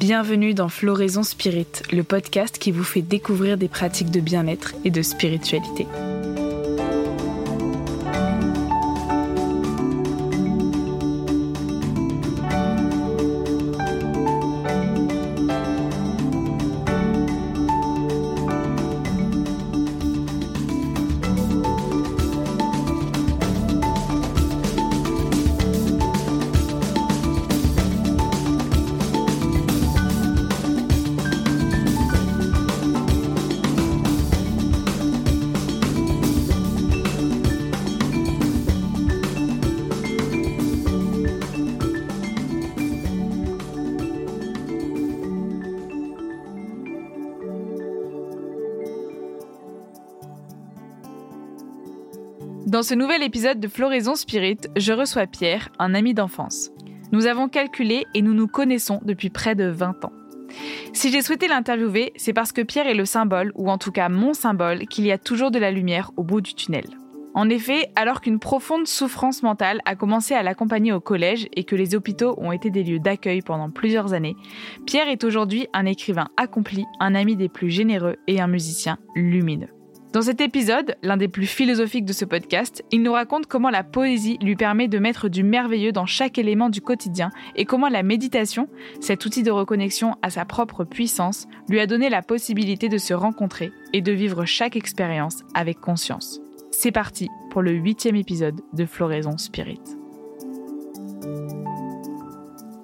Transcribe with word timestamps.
Bienvenue 0.00 0.54
dans 0.54 0.70
Floraison 0.70 1.22
Spirit, 1.22 1.66
le 1.92 2.02
podcast 2.02 2.56
qui 2.56 2.70
vous 2.70 2.84
fait 2.84 3.02
découvrir 3.02 3.58
des 3.58 3.68
pratiques 3.68 4.10
de 4.10 4.20
bien-être 4.20 4.72
et 4.86 4.90
de 4.90 5.02
spiritualité. 5.02 5.86
Ce 52.90 52.96
nouvel 52.96 53.22
épisode 53.22 53.60
de 53.60 53.68
Floraison 53.68 54.16
Spirit, 54.16 54.58
je 54.76 54.92
reçois 54.92 55.28
Pierre, 55.28 55.68
un 55.78 55.94
ami 55.94 56.12
d'enfance. 56.12 56.72
Nous 57.12 57.26
avons 57.26 57.48
calculé 57.48 58.04
et 58.14 58.20
nous 58.20 58.34
nous 58.34 58.48
connaissons 58.48 58.98
depuis 59.04 59.30
près 59.30 59.54
de 59.54 59.66
20 59.66 60.06
ans. 60.06 60.12
Si 60.92 61.12
j'ai 61.12 61.22
souhaité 61.22 61.46
l'interviewer, 61.46 62.12
c'est 62.16 62.32
parce 62.32 62.50
que 62.50 62.62
Pierre 62.62 62.88
est 62.88 62.94
le 62.94 63.04
symbole, 63.04 63.52
ou 63.54 63.70
en 63.70 63.78
tout 63.78 63.92
cas 63.92 64.08
mon 64.08 64.34
symbole, 64.34 64.88
qu'il 64.88 65.06
y 65.06 65.12
a 65.12 65.18
toujours 65.18 65.52
de 65.52 65.60
la 65.60 65.70
lumière 65.70 66.10
au 66.16 66.24
bout 66.24 66.40
du 66.40 66.52
tunnel. 66.54 66.86
En 67.32 67.48
effet, 67.48 67.92
alors 67.94 68.20
qu'une 68.20 68.40
profonde 68.40 68.88
souffrance 68.88 69.44
mentale 69.44 69.80
a 69.84 69.94
commencé 69.94 70.34
à 70.34 70.42
l'accompagner 70.42 70.92
au 70.92 70.98
collège 70.98 71.46
et 71.54 71.62
que 71.62 71.76
les 71.76 71.94
hôpitaux 71.94 72.34
ont 72.38 72.50
été 72.50 72.70
des 72.70 72.82
lieux 72.82 72.98
d'accueil 72.98 73.40
pendant 73.40 73.70
plusieurs 73.70 74.14
années, 74.14 74.34
Pierre 74.84 75.08
est 75.08 75.22
aujourd'hui 75.22 75.68
un 75.72 75.86
écrivain 75.86 76.26
accompli, 76.36 76.86
un 76.98 77.14
ami 77.14 77.36
des 77.36 77.48
plus 77.48 77.70
généreux 77.70 78.16
et 78.26 78.40
un 78.40 78.48
musicien 78.48 78.98
lumineux. 79.14 79.70
Dans 80.12 80.22
cet 80.22 80.40
épisode, 80.40 80.96
l'un 81.04 81.16
des 81.16 81.28
plus 81.28 81.46
philosophiques 81.46 82.04
de 82.04 82.12
ce 82.12 82.24
podcast, 82.24 82.84
il 82.90 83.02
nous 83.02 83.12
raconte 83.12 83.46
comment 83.46 83.70
la 83.70 83.84
poésie 83.84 84.38
lui 84.42 84.56
permet 84.56 84.88
de 84.88 84.98
mettre 84.98 85.28
du 85.28 85.44
merveilleux 85.44 85.92
dans 85.92 86.06
chaque 86.06 86.36
élément 86.36 86.68
du 86.68 86.80
quotidien 86.80 87.30
et 87.54 87.64
comment 87.64 87.88
la 87.88 88.02
méditation, 88.02 88.68
cet 89.00 89.24
outil 89.24 89.44
de 89.44 89.52
reconnexion 89.52 90.16
à 90.22 90.30
sa 90.30 90.44
propre 90.44 90.82
puissance, 90.82 91.46
lui 91.68 91.78
a 91.78 91.86
donné 91.86 92.08
la 92.08 92.22
possibilité 92.22 92.88
de 92.88 92.98
se 92.98 93.14
rencontrer 93.14 93.70
et 93.92 94.00
de 94.00 94.10
vivre 94.10 94.44
chaque 94.44 94.74
expérience 94.74 95.44
avec 95.54 95.78
conscience. 95.78 96.40
C'est 96.72 96.92
parti 96.92 97.28
pour 97.52 97.62
le 97.62 97.70
huitième 97.70 98.16
épisode 98.16 98.60
de 98.72 98.86
Floraison 98.86 99.38
Spirit. 99.38 99.80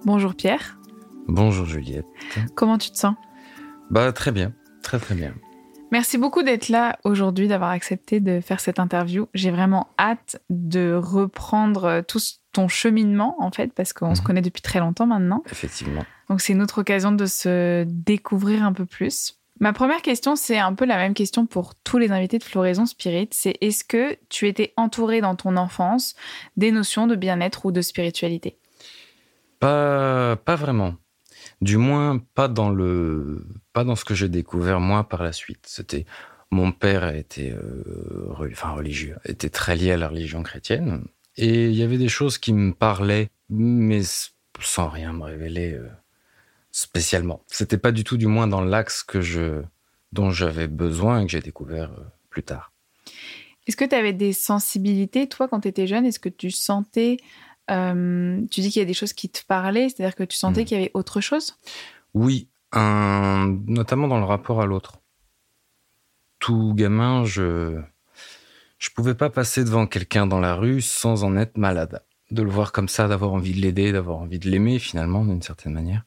Bonjour 0.04 0.36
Pierre. 0.36 0.78
Bonjour 1.26 1.66
Juliette. 1.66 2.06
Comment 2.54 2.78
tu 2.78 2.92
te 2.92 2.96
sens? 2.96 3.16
Bah 3.90 4.12
très 4.12 4.30
bien, 4.30 4.52
très 4.80 5.00
très 5.00 5.16
bien. 5.16 5.34
Merci 5.92 6.18
beaucoup 6.18 6.42
d'être 6.42 6.68
là 6.68 6.98
aujourd'hui, 7.04 7.48
d'avoir 7.48 7.70
accepté 7.70 8.20
de 8.20 8.40
faire 8.40 8.60
cette 8.60 8.78
interview. 8.78 9.28
J'ai 9.34 9.50
vraiment 9.50 9.88
hâte 9.98 10.42
de 10.50 10.94
reprendre 10.94 12.02
tout 12.06 12.18
ton 12.52 12.68
cheminement, 12.68 13.36
en 13.38 13.50
fait, 13.50 13.72
parce 13.72 13.92
qu'on 13.92 14.14
se 14.14 14.20
mhm. 14.20 14.26
connaît 14.26 14.42
depuis 14.42 14.62
très 14.62 14.80
longtemps 14.80 15.06
maintenant. 15.06 15.42
Effectivement. 15.50 16.04
Donc, 16.28 16.40
c'est 16.40 16.54
une 16.54 16.62
autre 16.62 16.80
occasion 16.80 17.12
de 17.12 17.26
se 17.26 17.84
découvrir 17.84 18.64
un 18.64 18.72
peu 18.72 18.86
plus. 18.86 19.38
Ma 19.60 19.72
première 19.72 20.02
question, 20.02 20.36
c'est 20.36 20.58
un 20.58 20.74
peu 20.74 20.84
la 20.84 20.96
même 20.96 21.14
question 21.14 21.46
pour 21.46 21.74
tous 21.74 21.98
les 21.98 22.10
invités 22.12 22.38
de 22.38 22.44
Floraison 22.44 22.84
Spirit. 22.84 23.28
C'est 23.30 23.56
est-ce 23.60 23.84
que 23.84 24.18
tu 24.28 24.48
étais 24.48 24.74
entouré 24.76 25.20
dans 25.20 25.34
ton 25.34 25.56
enfance 25.56 26.14
des 26.56 26.72
notions 26.72 27.06
de 27.06 27.14
bien-être 27.14 27.64
ou 27.64 27.72
de 27.72 27.80
spiritualité? 27.80 28.58
Pas, 29.60 30.36
pas 30.36 30.56
vraiment. 30.56 30.94
Du 31.62 31.78
moins, 31.78 32.18
pas 32.34 32.48
dans 32.48 32.70
le, 32.70 33.46
pas 33.72 33.84
dans 33.84 33.96
ce 33.96 34.04
que 34.04 34.14
j'ai 34.14 34.28
découvert 34.28 34.78
moi 34.80 35.08
par 35.08 35.22
la 35.22 35.32
suite. 35.32 35.64
C'était 35.66 36.04
mon 36.50 36.72
père 36.72 37.14
était, 37.14 37.52
euh, 37.52 38.32
enfin 38.52 38.70
religieux, 38.70 39.16
était 39.24 39.48
très 39.48 39.76
lié 39.76 39.92
à 39.92 39.96
la 39.96 40.08
religion 40.08 40.42
chrétienne, 40.42 41.04
et 41.36 41.66
il 41.66 41.74
y 41.74 41.82
avait 41.82 41.98
des 41.98 42.08
choses 42.08 42.38
qui 42.38 42.52
me 42.52 42.72
parlaient, 42.72 43.30
mais 43.50 44.02
sans 44.60 44.88
rien 44.88 45.12
me 45.12 45.24
révéler 45.24 45.74
euh, 45.74 45.88
spécialement. 46.70 47.42
C'était 47.46 47.78
pas 47.78 47.92
du 47.92 48.04
tout, 48.04 48.16
du 48.16 48.26
moins, 48.26 48.46
dans 48.46 48.62
l'axe 48.62 49.02
que 49.02 49.20
je, 49.20 49.62
dont 50.12 50.30
j'avais 50.30 50.68
besoin 50.68 51.20
et 51.20 51.26
que 51.26 51.32
j'ai 51.32 51.40
découvert 51.40 51.90
euh, 51.92 52.04
plus 52.30 52.42
tard. 52.42 52.72
Est-ce 53.66 53.76
que 53.76 53.84
tu 53.84 53.96
avais 53.96 54.12
des 54.12 54.32
sensibilités, 54.32 55.28
toi, 55.28 55.48
quand 55.48 55.60
tu 55.60 55.68
étais 55.68 55.86
jeune? 55.86 56.06
Est-ce 56.06 56.20
que 56.20 56.28
tu 56.28 56.50
sentais 56.50 57.16
euh, 57.70 58.40
tu 58.50 58.60
dis 58.60 58.70
qu'il 58.70 58.80
y 58.80 58.84
a 58.84 58.86
des 58.86 58.94
choses 58.94 59.12
qui 59.12 59.28
te 59.28 59.44
parlaient, 59.46 59.88
c'est-à-dire 59.88 60.14
que 60.14 60.24
tu 60.24 60.36
sentais 60.36 60.62
hmm. 60.62 60.64
qu'il 60.64 60.78
y 60.78 60.80
avait 60.80 60.90
autre 60.94 61.20
chose? 61.20 61.58
Oui, 62.14 62.48
notamment 62.74 64.08
dans 64.08 64.18
le 64.18 64.24
rapport 64.24 64.60
à 64.60 64.66
l'autre. 64.66 64.98
Tout 66.38 66.74
gamin, 66.74 67.24
je 67.24 67.80
je 68.78 68.90
pouvais 68.90 69.14
pas 69.14 69.30
passer 69.30 69.64
devant 69.64 69.86
quelqu'un 69.86 70.26
dans 70.26 70.38
la 70.38 70.54
rue 70.54 70.82
sans 70.82 71.24
en 71.24 71.36
être 71.36 71.56
malade. 71.56 72.02
De 72.30 72.42
le 72.42 72.50
voir 72.50 72.72
comme 72.72 72.88
ça, 72.88 73.08
d'avoir 73.08 73.32
envie 73.32 73.54
de 73.54 73.60
l'aider, 73.60 73.92
d'avoir 73.92 74.18
envie 74.18 74.38
de 74.38 74.50
l'aimer 74.50 74.78
finalement 74.78 75.24
d'une 75.24 75.42
certaine 75.42 75.72
manière. 75.72 76.04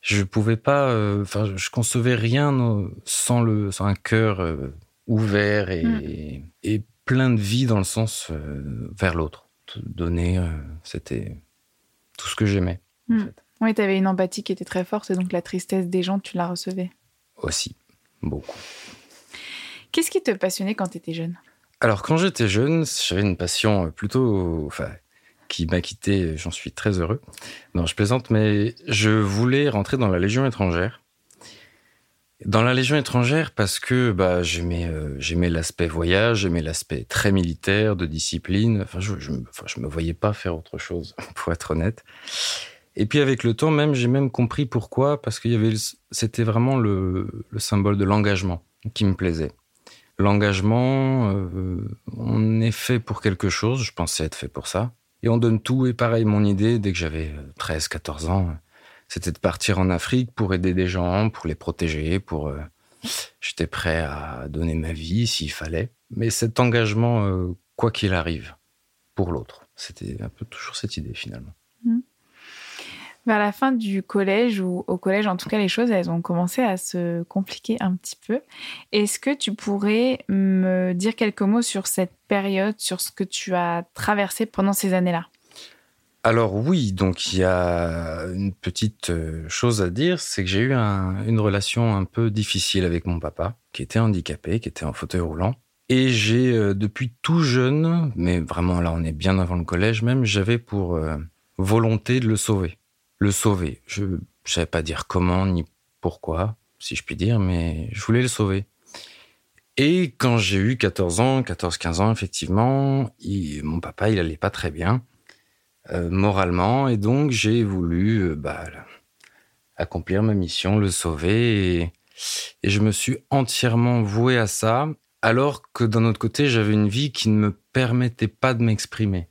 Je 0.00 0.22
pouvais 0.22 0.56
pas, 0.56 0.88
euh, 0.88 1.22
enfin, 1.22 1.44
je 1.56 1.70
concevais 1.70 2.14
rien 2.14 2.88
sans 3.04 3.42
le, 3.42 3.70
sans 3.70 3.84
un 3.84 3.94
cœur 3.94 4.40
euh, 4.40 4.74
ouvert 5.06 5.70
et, 5.70 5.84
hmm. 5.84 6.42
et, 6.62 6.82
plein 7.04 7.30
de 7.30 7.40
vie 7.40 7.64
dans 7.64 7.78
le 7.78 7.84
sens 7.84 8.30
vers 8.94 9.14
l'autre 9.14 9.47
donner, 9.76 10.38
euh, 10.38 10.48
c'était 10.82 11.36
tout 12.16 12.28
ce 12.28 12.34
que 12.34 12.46
j'aimais. 12.46 12.80
Hmm. 13.08 13.26
Oui, 13.60 13.74
tu 13.74 13.82
avais 13.82 13.96
une 13.96 14.06
empathie 14.06 14.42
qui 14.42 14.52
était 14.52 14.64
très 14.64 14.84
forte 14.84 15.10
et 15.10 15.14
donc 15.14 15.32
la 15.32 15.42
tristesse 15.42 15.86
des 15.86 16.02
gens, 16.02 16.18
tu 16.18 16.36
la 16.36 16.48
recevais. 16.48 16.90
Aussi, 17.36 17.76
beaucoup. 18.22 18.56
Qu'est-ce 19.92 20.10
qui 20.10 20.22
te 20.22 20.30
passionnait 20.30 20.74
quand 20.74 20.88
tu 20.88 20.98
étais 20.98 21.14
jeune? 21.14 21.36
Alors, 21.80 22.02
quand 22.02 22.16
j'étais 22.16 22.48
jeune, 22.48 22.84
j'avais 22.84 23.22
une 23.22 23.36
passion 23.36 23.90
plutôt. 23.90 24.66
Enfin, 24.66 24.90
qui 25.48 25.66
m'a 25.66 25.80
quitté, 25.80 26.36
j'en 26.36 26.50
suis 26.50 26.72
très 26.72 27.00
heureux. 27.00 27.20
Non, 27.74 27.86
je 27.86 27.94
plaisante, 27.94 28.30
mais 28.30 28.74
je 28.86 29.10
voulais 29.10 29.68
rentrer 29.68 29.96
dans 29.96 30.08
la 30.08 30.18
Légion 30.18 30.46
étrangère. 30.46 31.02
Dans 32.44 32.62
la 32.62 32.72
Légion 32.72 32.96
étrangère, 32.96 33.50
parce 33.50 33.80
que 33.80 34.12
bah, 34.12 34.44
j'aimais, 34.44 34.86
euh, 34.86 35.18
j'aimais 35.18 35.50
l'aspect 35.50 35.88
voyage, 35.88 36.38
j'aimais 36.38 36.62
l'aspect 36.62 37.04
très 37.04 37.32
militaire, 37.32 37.96
de 37.96 38.06
discipline. 38.06 38.82
Enfin, 38.82 39.00
je, 39.00 39.18
je 39.18 39.80
me 39.80 39.88
voyais 39.88 40.14
pas 40.14 40.32
faire 40.32 40.56
autre 40.56 40.78
chose, 40.78 41.16
pour 41.34 41.52
être 41.52 41.72
honnête. 41.72 42.04
Et 42.94 43.06
puis 43.06 43.20
avec 43.20 43.44
le 43.44 43.54
temps 43.54 43.70
même, 43.70 43.94
j'ai 43.94 44.08
même 44.08 44.30
compris 44.30 44.66
pourquoi, 44.66 45.22
parce 45.22 45.38
qu'il 45.40 45.52
y 45.52 45.54
avait, 45.54 45.74
c'était 46.10 46.42
vraiment 46.42 46.76
le, 46.76 47.44
le, 47.50 47.58
symbole 47.58 47.96
de 47.96 48.04
l'engagement 48.04 48.64
qui 48.92 49.04
me 49.04 49.14
plaisait. 49.14 49.52
L'engagement, 50.18 51.30
euh, 51.32 51.88
on 52.16 52.60
est 52.60 52.72
fait 52.72 52.98
pour 52.98 53.20
quelque 53.20 53.48
chose, 53.48 53.82
je 53.82 53.92
pensais 53.92 54.24
être 54.24 54.34
fait 54.34 54.48
pour 54.48 54.66
ça. 54.66 54.92
Et 55.22 55.28
on 55.28 55.38
donne 55.38 55.60
tout, 55.60 55.86
et 55.86 55.92
pareil, 55.92 56.24
mon 56.24 56.44
idée, 56.44 56.80
dès 56.80 56.92
que 56.92 56.98
j'avais 56.98 57.32
13, 57.58 57.84
euh, 57.84 57.88
14 57.88 58.28
ans, 58.28 58.56
c'était 59.08 59.32
de 59.32 59.38
partir 59.38 59.78
en 59.78 59.90
Afrique 59.90 60.30
pour 60.32 60.54
aider 60.54 60.74
des 60.74 60.86
gens, 60.86 61.30
pour 61.30 61.46
les 61.46 61.54
protéger, 61.54 62.20
pour. 62.20 62.48
Euh, 62.48 62.60
j'étais 63.40 63.66
prêt 63.66 64.00
à 64.00 64.46
donner 64.48 64.74
ma 64.74 64.92
vie 64.92 65.26
s'il 65.26 65.50
fallait. 65.50 65.90
Mais 66.10 66.30
cet 66.30 66.60
engagement, 66.60 67.26
euh, 67.26 67.56
quoi 67.76 67.90
qu'il 67.90 68.14
arrive, 68.14 68.54
pour 69.14 69.32
l'autre, 69.32 69.66
c'était 69.76 70.20
un 70.22 70.28
peu 70.28 70.44
toujours 70.44 70.76
cette 70.76 70.96
idée 70.96 71.14
finalement. 71.14 71.52
Mmh. 71.84 71.98
Vers 73.26 73.38
la 73.38 73.52
fin 73.52 73.72
du 73.72 74.02
collège, 74.02 74.60
ou 74.60 74.84
au 74.86 74.96
collège 74.96 75.26
en 75.26 75.36
tout 75.36 75.48
cas, 75.48 75.58
les 75.58 75.68
choses, 75.68 75.90
elles 75.90 76.10
ont 76.10 76.22
commencé 76.22 76.62
à 76.62 76.76
se 76.76 77.22
compliquer 77.24 77.76
un 77.80 77.94
petit 77.94 78.16
peu. 78.26 78.40
Est-ce 78.92 79.18
que 79.18 79.34
tu 79.34 79.54
pourrais 79.54 80.24
me 80.28 80.92
dire 80.94 81.14
quelques 81.14 81.42
mots 81.42 81.62
sur 81.62 81.86
cette 81.86 82.14
période, 82.26 82.74
sur 82.78 83.00
ce 83.00 83.10
que 83.10 83.24
tu 83.24 83.54
as 83.54 83.84
traversé 83.92 84.46
pendant 84.46 84.72
ces 84.72 84.94
années-là? 84.94 85.28
Alors 86.28 86.54
oui, 86.54 86.92
donc 86.92 87.32
il 87.32 87.38
y 87.38 87.44
a 87.44 88.26
une 88.34 88.52
petite 88.52 89.08
euh, 89.08 89.48
chose 89.48 89.80
à 89.80 89.88
dire, 89.88 90.20
c'est 90.20 90.44
que 90.44 90.50
j'ai 90.50 90.60
eu 90.60 90.74
une 90.74 91.40
relation 91.40 91.96
un 91.96 92.04
peu 92.04 92.30
difficile 92.30 92.84
avec 92.84 93.06
mon 93.06 93.18
papa, 93.18 93.56
qui 93.72 93.82
était 93.82 93.98
handicapé, 93.98 94.60
qui 94.60 94.68
était 94.68 94.84
en 94.84 94.92
fauteuil 94.92 95.22
roulant. 95.22 95.54
Et 95.88 96.10
j'ai, 96.10 96.52
euh, 96.52 96.74
depuis 96.74 97.14
tout 97.22 97.42
jeune, 97.42 98.12
mais 98.14 98.40
vraiment 98.40 98.82
là 98.82 98.92
on 98.92 99.04
est 99.04 99.12
bien 99.12 99.38
avant 99.38 99.56
le 99.56 99.64
collège 99.64 100.02
même, 100.02 100.26
j'avais 100.26 100.58
pour 100.58 100.96
euh, 100.96 101.16
volonté 101.56 102.20
de 102.20 102.28
le 102.28 102.36
sauver. 102.36 102.76
Le 103.18 103.32
sauver. 103.32 103.80
Je 103.86 104.04
ne 104.04 104.18
savais 104.44 104.66
pas 104.66 104.82
dire 104.82 105.06
comment 105.06 105.46
ni 105.46 105.64
pourquoi, 106.02 106.56
si 106.78 106.94
je 106.94 107.04
puis 107.04 107.16
dire, 107.16 107.38
mais 107.38 107.88
je 107.92 108.04
voulais 108.04 108.22
le 108.22 108.28
sauver. 108.28 108.66
Et 109.78 110.12
quand 110.18 110.36
j'ai 110.36 110.58
eu 110.58 110.76
14 110.76 111.20
ans, 111.20 111.40
14-15 111.40 112.00
ans, 112.00 112.12
effectivement, 112.12 113.10
mon 113.62 113.80
papa, 113.80 114.10
il 114.10 114.18
allait 114.18 114.36
pas 114.36 114.50
très 114.50 114.70
bien. 114.70 115.02
Euh, 115.90 116.10
moralement. 116.10 116.88
Et 116.88 116.98
donc, 116.98 117.30
j'ai 117.30 117.64
voulu 117.64 118.18
euh, 118.18 118.34
bah, 118.34 118.66
accomplir 119.76 120.22
ma 120.22 120.34
mission, 120.34 120.78
le 120.78 120.90
sauver. 120.90 121.76
Et, 121.76 121.92
et 122.62 122.70
je 122.70 122.80
me 122.80 122.92
suis 122.92 123.18
entièrement 123.30 124.02
voué 124.02 124.36
à 124.36 124.46
ça, 124.46 124.88
alors 125.22 125.62
que 125.72 125.84
d'un 125.84 126.04
autre 126.04 126.18
côté, 126.18 126.48
j'avais 126.48 126.74
une 126.74 126.88
vie 126.88 127.10
qui 127.10 127.30
ne 127.30 127.38
me 127.38 127.52
permettait 127.72 128.28
pas 128.28 128.52
de 128.52 128.62
m'exprimer. 128.62 129.28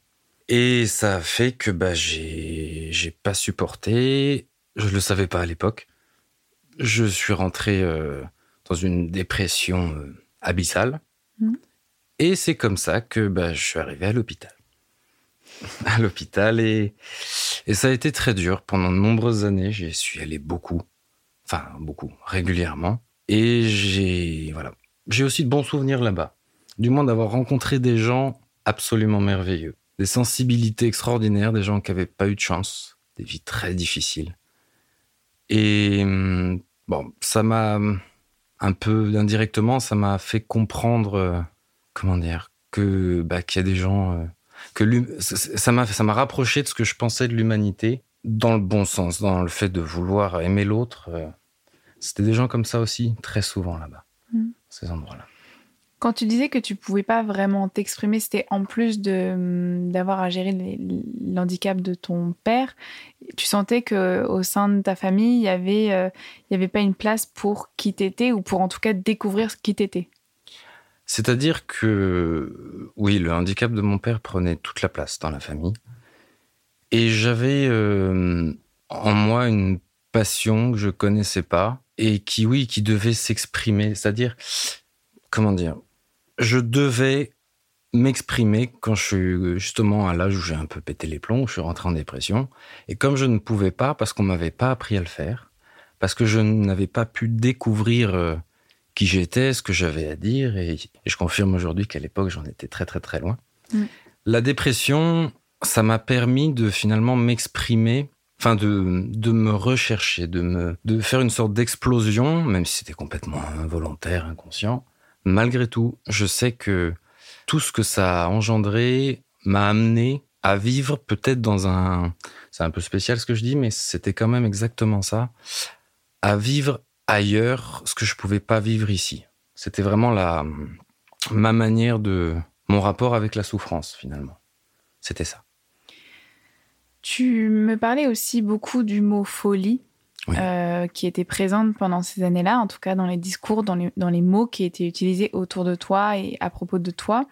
Et 0.47 0.87
ça 0.87 1.17
a 1.17 1.21
fait 1.21 1.51
que 1.51 1.69
bah, 1.69 1.93
j'ai, 1.93 2.91
pas 3.21 3.35
supporté. 3.35 4.47
Je 4.75 4.87
le 4.87 4.99
savais 4.99 5.27
pas 5.27 5.41
à 5.41 5.45
l'époque. 5.45 5.87
Je 6.79 7.05
suis 7.05 7.33
rentré 7.33 7.83
euh, 7.83 8.23
dans 8.65 8.75
une 8.75 9.11
dépression 9.11 9.95
abyssale. 10.41 11.01
Mhm. 11.39 11.57
Et 12.17 12.35
c'est 12.35 12.55
comme 12.55 12.77
ça 12.77 13.01
que 13.01 13.27
bah, 13.27 13.53
je 13.53 13.63
suis 13.63 13.79
arrivé 13.79 14.07
à 14.07 14.13
l'hôpital. 14.13 14.56
À 15.85 15.99
l'hôpital 15.99 16.59
et, 16.59 16.93
et 17.65 17.73
ça 17.73 17.87
a 17.87 17.91
été 17.91 18.11
très 18.11 18.33
dur 18.33 18.61
pendant 18.61 18.91
de 18.91 18.97
nombreuses 18.97 19.45
années. 19.45 19.71
J'y 19.71 19.93
suis 19.93 20.19
allé 20.21 20.39
beaucoup, 20.39 20.81
enfin 21.45 21.65
beaucoup, 21.79 22.11
régulièrement. 22.25 23.01
Et 23.27 23.63
j'ai 23.63 24.51
voilà, 24.53 24.73
j'ai 25.07 25.23
aussi 25.23 25.43
de 25.43 25.49
bons 25.49 25.63
souvenirs 25.63 26.01
là-bas. 26.01 26.35
Du 26.77 26.89
moins 26.89 27.03
d'avoir 27.03 27.31
rencontré 27.31 27.79
des 27.79 27.97
gens 27.97 28.39
absolument 28.65 29.19
merveilleux, 29.19 29.75
des 29.99 30.05
sensibilités 30.05 30.85
extraordinaires, 30.85 31.53
des 31.53 31.63
gens 31.63 31.81
qui 31.81 31.91
n'avaient 31.91 32.05
pas 32.05 32.27
eu 32.27 32.35
de 32.35 32.39
chance, 32.39 32.97
des 33.15 33.23
vies 33.23 33.41
très 33.41 33.73
difficiles. 33.73 34.37
Et 35.49 36.01
hum, 36.03 36.61
bon, 36.87 37.13
ça 37.21 37.43
m'a 37.43 37.79
un 38.59 38.73
peu 38.73 39.13
indirectement, 39.15 39.79
ça 39.79 39.95
m'a 39.95 40.17
fait 40.17 40.41
comprendre, 40.41 41.15
euh, 41.15 41.41
comment 41.93 42.17
dire, 42.17 42.51
que 42.71 43.21
bah, 43.21 43.41
qu'il 43.41 43.59
y 43.59 43.63
a 43.65 43.67
des 43.67 43.75
gens 43.75 44.13
euh, 44.13 44.25
que 44.73 45.17
ça- 45.19 45.71
m'a 45.71 45.85
ça 45.85 46.03
m'a 46.03 46.13
rapproché 46.13 46.63
de 46.63 46.67
ce 46.67 46.73
que 46.73 46.83
je 46.83 46.95
pensais 46.95 47.27
de 47.27 47.33
l'humanité 47.35 48.03
dans 48.23 48.53
le 48.53 48.59
bon 48.61 48.85
sens, 48.85 49.21
dans 49.21 49.41
le 49.41 49.47
fait 49.49 49.69
de 49.69 49.81
vouloir 49.81 50.41
aimer 50.41 50.65
l'autre. 50.65 51.09
euh. 51.13 51.27
C'était 51.99 52.23
des 52.23 52.33
gens 52.33 52.47
comme 52.47 52.65
ça 52.65 52.79
aussi 52.79 53.15
très 53.23 53.41
souvent 53.41 53.77
là-bas, 53.77 54.03
Mhm. 54.33 54.51
ces 54.69 54.91
endroits-là. 54.91 55.25
Quand 55.99 56.13
tu 56.13 56.27
disais 56.27 56.49
que 56.49 56.59
tu 56.59 56.75
pouvais 56.75 57.01
pas 57.01 57.23
vraiment 57.23 57.69
t'exprimer, 57.69 58.19
c'était 58.19 58.45
en 58.51 58.65
plus 58.65 59.01
de 59.01 59.31
hum, 59.33 59.91
d'avoir 59.91 60.19
à 60.19 60.29
gérer 60.29 60.77
l'handicap 61.25 61.81
de 61.81 61.95
ton 61.95 62.35
père. 62.43 62.75
Tu 63.35 63.47
sentais 63.47 63.81
que 63.81 64.23
au 64.27 64.43
sein 64.43 64.69
de 64.69 64.81
ta 64.83 64.95
famille, 64.95 65.37
il 65.39 65.43
y 65.43 65.47
avait 65.47 65.91
euh, 65.91 66.09
il 66.49 66.53
y 66.53 66.55
avait 66.55 66.67
pas 66.67 66.81
une 66.81 66.93
place 66.93 67.25
pour 67.25 67.71
qui 67.77 67.95
t'étais 67.95 68.31
ou 68.31 68.41
pour 68.43 68.61
en 68.61 68.67
tout 68.67 68.79
cas 68.79 68.93
découvrir 68.93 69.57
qui 69.59 69.73
t'étais. 69.73 70.09
C'est-à-dire 71.07 71.65
que, 71.65 72.91
oui, 72.97 73.17
le 73.17 73.31
handicap 73.31 73.71
de 73.71 73.81
mon 73.81 73.97
père 73.97 74.19
prenait 74.19 74.57
toute 74.57 74.81
la 74.81 74.89
place 74.89 75.19
dans 75.19 75.29
la 75.29 75.39
famille. 75.39 75.73
Et 76.91 77.09
j'avais 77.09 77.67
euh, 77.67 78.53
en 78.89 79.13
moi 79.13 79.47
une 79.47 79.79
passion 80.11 80.73
que 80.73 80.77
je 80.77 80.89
connaissais 80.89 81.43
pas 81.43 81.81
et 81.97 82.19
qui, 82.19 82.45
oui, 82.45 82.67
qui 82.67 82.81
devait 82.81 83.13
s'exprimer. 83.13 83.95
C'est-à-dire, 83.95 84.35
comment 85.29 85.53
dire, 85.53 85.77
je 86.39 86.59
devais 86.59 87.31
m'exprimer 87.93 88.71
quand 88.81 88.95
je 88.95 89.03
suis 89.03 89.59
justement 89.59 90.09
à 90.09 90.13
l'âge 90.13 90.35
où 90.35 90.41
j'ai 90.41 90.55
un 90.55 90.65
peu 90.65 90.81
pété 90.81 91.07
les 91.07 91.19
plombs, 91.19 91.43
où 91.43 91.47
je 91.47 91.53
suis 91.53 91.61
rentré 91.61 91.87
en 91.87 91.93
dépression. 91.93 92.49
Et 92.89 92.95
comme 92.95 93.15
je 93.15 93.25
ne 93.25 93.39
pouvais 93.39 93.71
pas, 93.71 93.95
parce 93.95 94.11
qu'on 94.11 94.23
m'avait 94.23 94.51
pas 94.51 94.71
appris 94.71 94.97
à 94.97 94.99
le 94.99 95.05
faire, 95.05 95.51
parce 95.99 96.13
que 96.13 96.25
je 96.25 96.39
n'avais 96.39 96.87
pas 96.87 97.05
pu 97.05 97.29
découvrir 97.29 98.13
euh, 98.13 98.35
qui 98.97 99.05
j'étais, 99.05 99.53
ce 99.53 99.61
que 99.61 99.73
j'avais 99.73 100.07
à 100.07 100.15
dire, 100.15 100.57
et, 100.57 100.73
et 100.73 101.09
je 101.09 101.17
confirme 101.17 101.53
aujourd'hui 101.53 101.85
qu'à 101.85 101.99
l'époque, 101.99 102.29
j'en 102.29 102.43
étais 102.45 102.67
très 102.67 102.87
très 102.87 102.99
très 102.99 103.19
loin. 103.19 103.37
Mm. 103.71 103.83
La 104.25 104.41
dépression, 104.41 105.31
ça 105.61 105.83
m'a 105.83 105.99
permis 105.99 106.51
de 106.51 106.71
finalement 106.71 107.15
m'exprimer, 107.15 108.09
enfin 108.39 108.55
de, 108.55 109.03
de 109.05 109.31
me 109.31 109.51
rechercher, 109.51 110.25
de, 110.25 110.41
me, 110.41 110.77
de 110.83 110.99
faire 110.99 111.21
une 111.21 111.29
sorte 111.29 111.53
d'explosion, 111.53 112.43
même 112.43 112.65
si 112.65 112.77
c'était 112.77 112.93
complètement 112.93 113.39
involontaire, 113.59 114.25
inconscient. 114.25 114.83
Malgré 115.25 115.67
tout, 115.67 115.99
je 116.07 116.25
sais 116.25 116.53
que 116.53 116.95
tout 117.45 117.59
ce 117.59 117.71
que 117.71 117.83
ça 117.83 118.23
a 118.23 118.27
engendré 118.29 119.21
m'a 119.45 119.69
amené 119.69 120.23
à 120.41 120.57
vivre 120.57 120.97
peut-être 120.97 121.39
dans 121.39 121.67
un... 121.67 122.15
C'est 122.49 122.63
un 122.63 122.71
peu 122.71 122.81
spécial 122.81 123.19
ce 123.19 123.27
que 123.27 123.35
je 123.35 123.43
dis, 123.43 123.55
mais 123.55 123.69
c'était 123.69 124.13
quand 124.13 124.27
même 124.27 124.45
exactement 124.45 125.03
ça. 125.03 125.29
À 126.23 126.35
vivre 126.35 126.81
ailleurs 127.07 127.81
ce 127.85 127.95
que 127.95 128.05
je 128.05 128.15
pouvais 128.15 128.39
pas 128.39 128.59
vivre 128.59 128.89
ici. 128.89 129.25
C'était 129.55 129.81
vraiment 129.81 130.11
la 130.11 130.45
ma 131.31 131.51
manière 131.53 131.99
de 131.99 132.35
mon 132.69 132.79
rapport 132.81 133.15
avec 133.15 133.35
la 133.35 133.43
souffrance 133.43 133.95
finalement. 133.95 134.37
C'était 135.01 135.23
ça. 135.23 135.43
Tu 137.01 137.49
me 137.49 137.77
parlais 137.77 138.07
aussi 138.07 138.41
beaucoup 138.41 138.83
du 138.83 139.01
mot 139.01 139.23
folie, 139.23 139.81
Oui. 140.27 140.35
euh, 140.37 140.87
qui 140.87 141.07
était 141.07 141.23
présente 141.23 141.77
pendant 141.77 142.01
ces 142.01 142.23
années-là, 142.23 142.59
en 142.59 142.67
tout 142.67 142.79
cas 142.79 142.95
dans 142.95 143.05
les 143.07 143.17
discours, 143.17 143.63
dans 143.63 143.75
les, 143.75 143.91
dans 143.97 144.09
les 144.09 144.21
mots 144.21 144.47
qui 144.47 144.65
étaient 144.65 144.87
utilisés 144.87 145.29
autour 145.33 145.63
de 145.63 145.75
toi 145.75 146.17
et 146.17 146.37
à 146.41 146.49
propos 146.49 146.79
de 146.79 146.91
toi. 146.91 147.25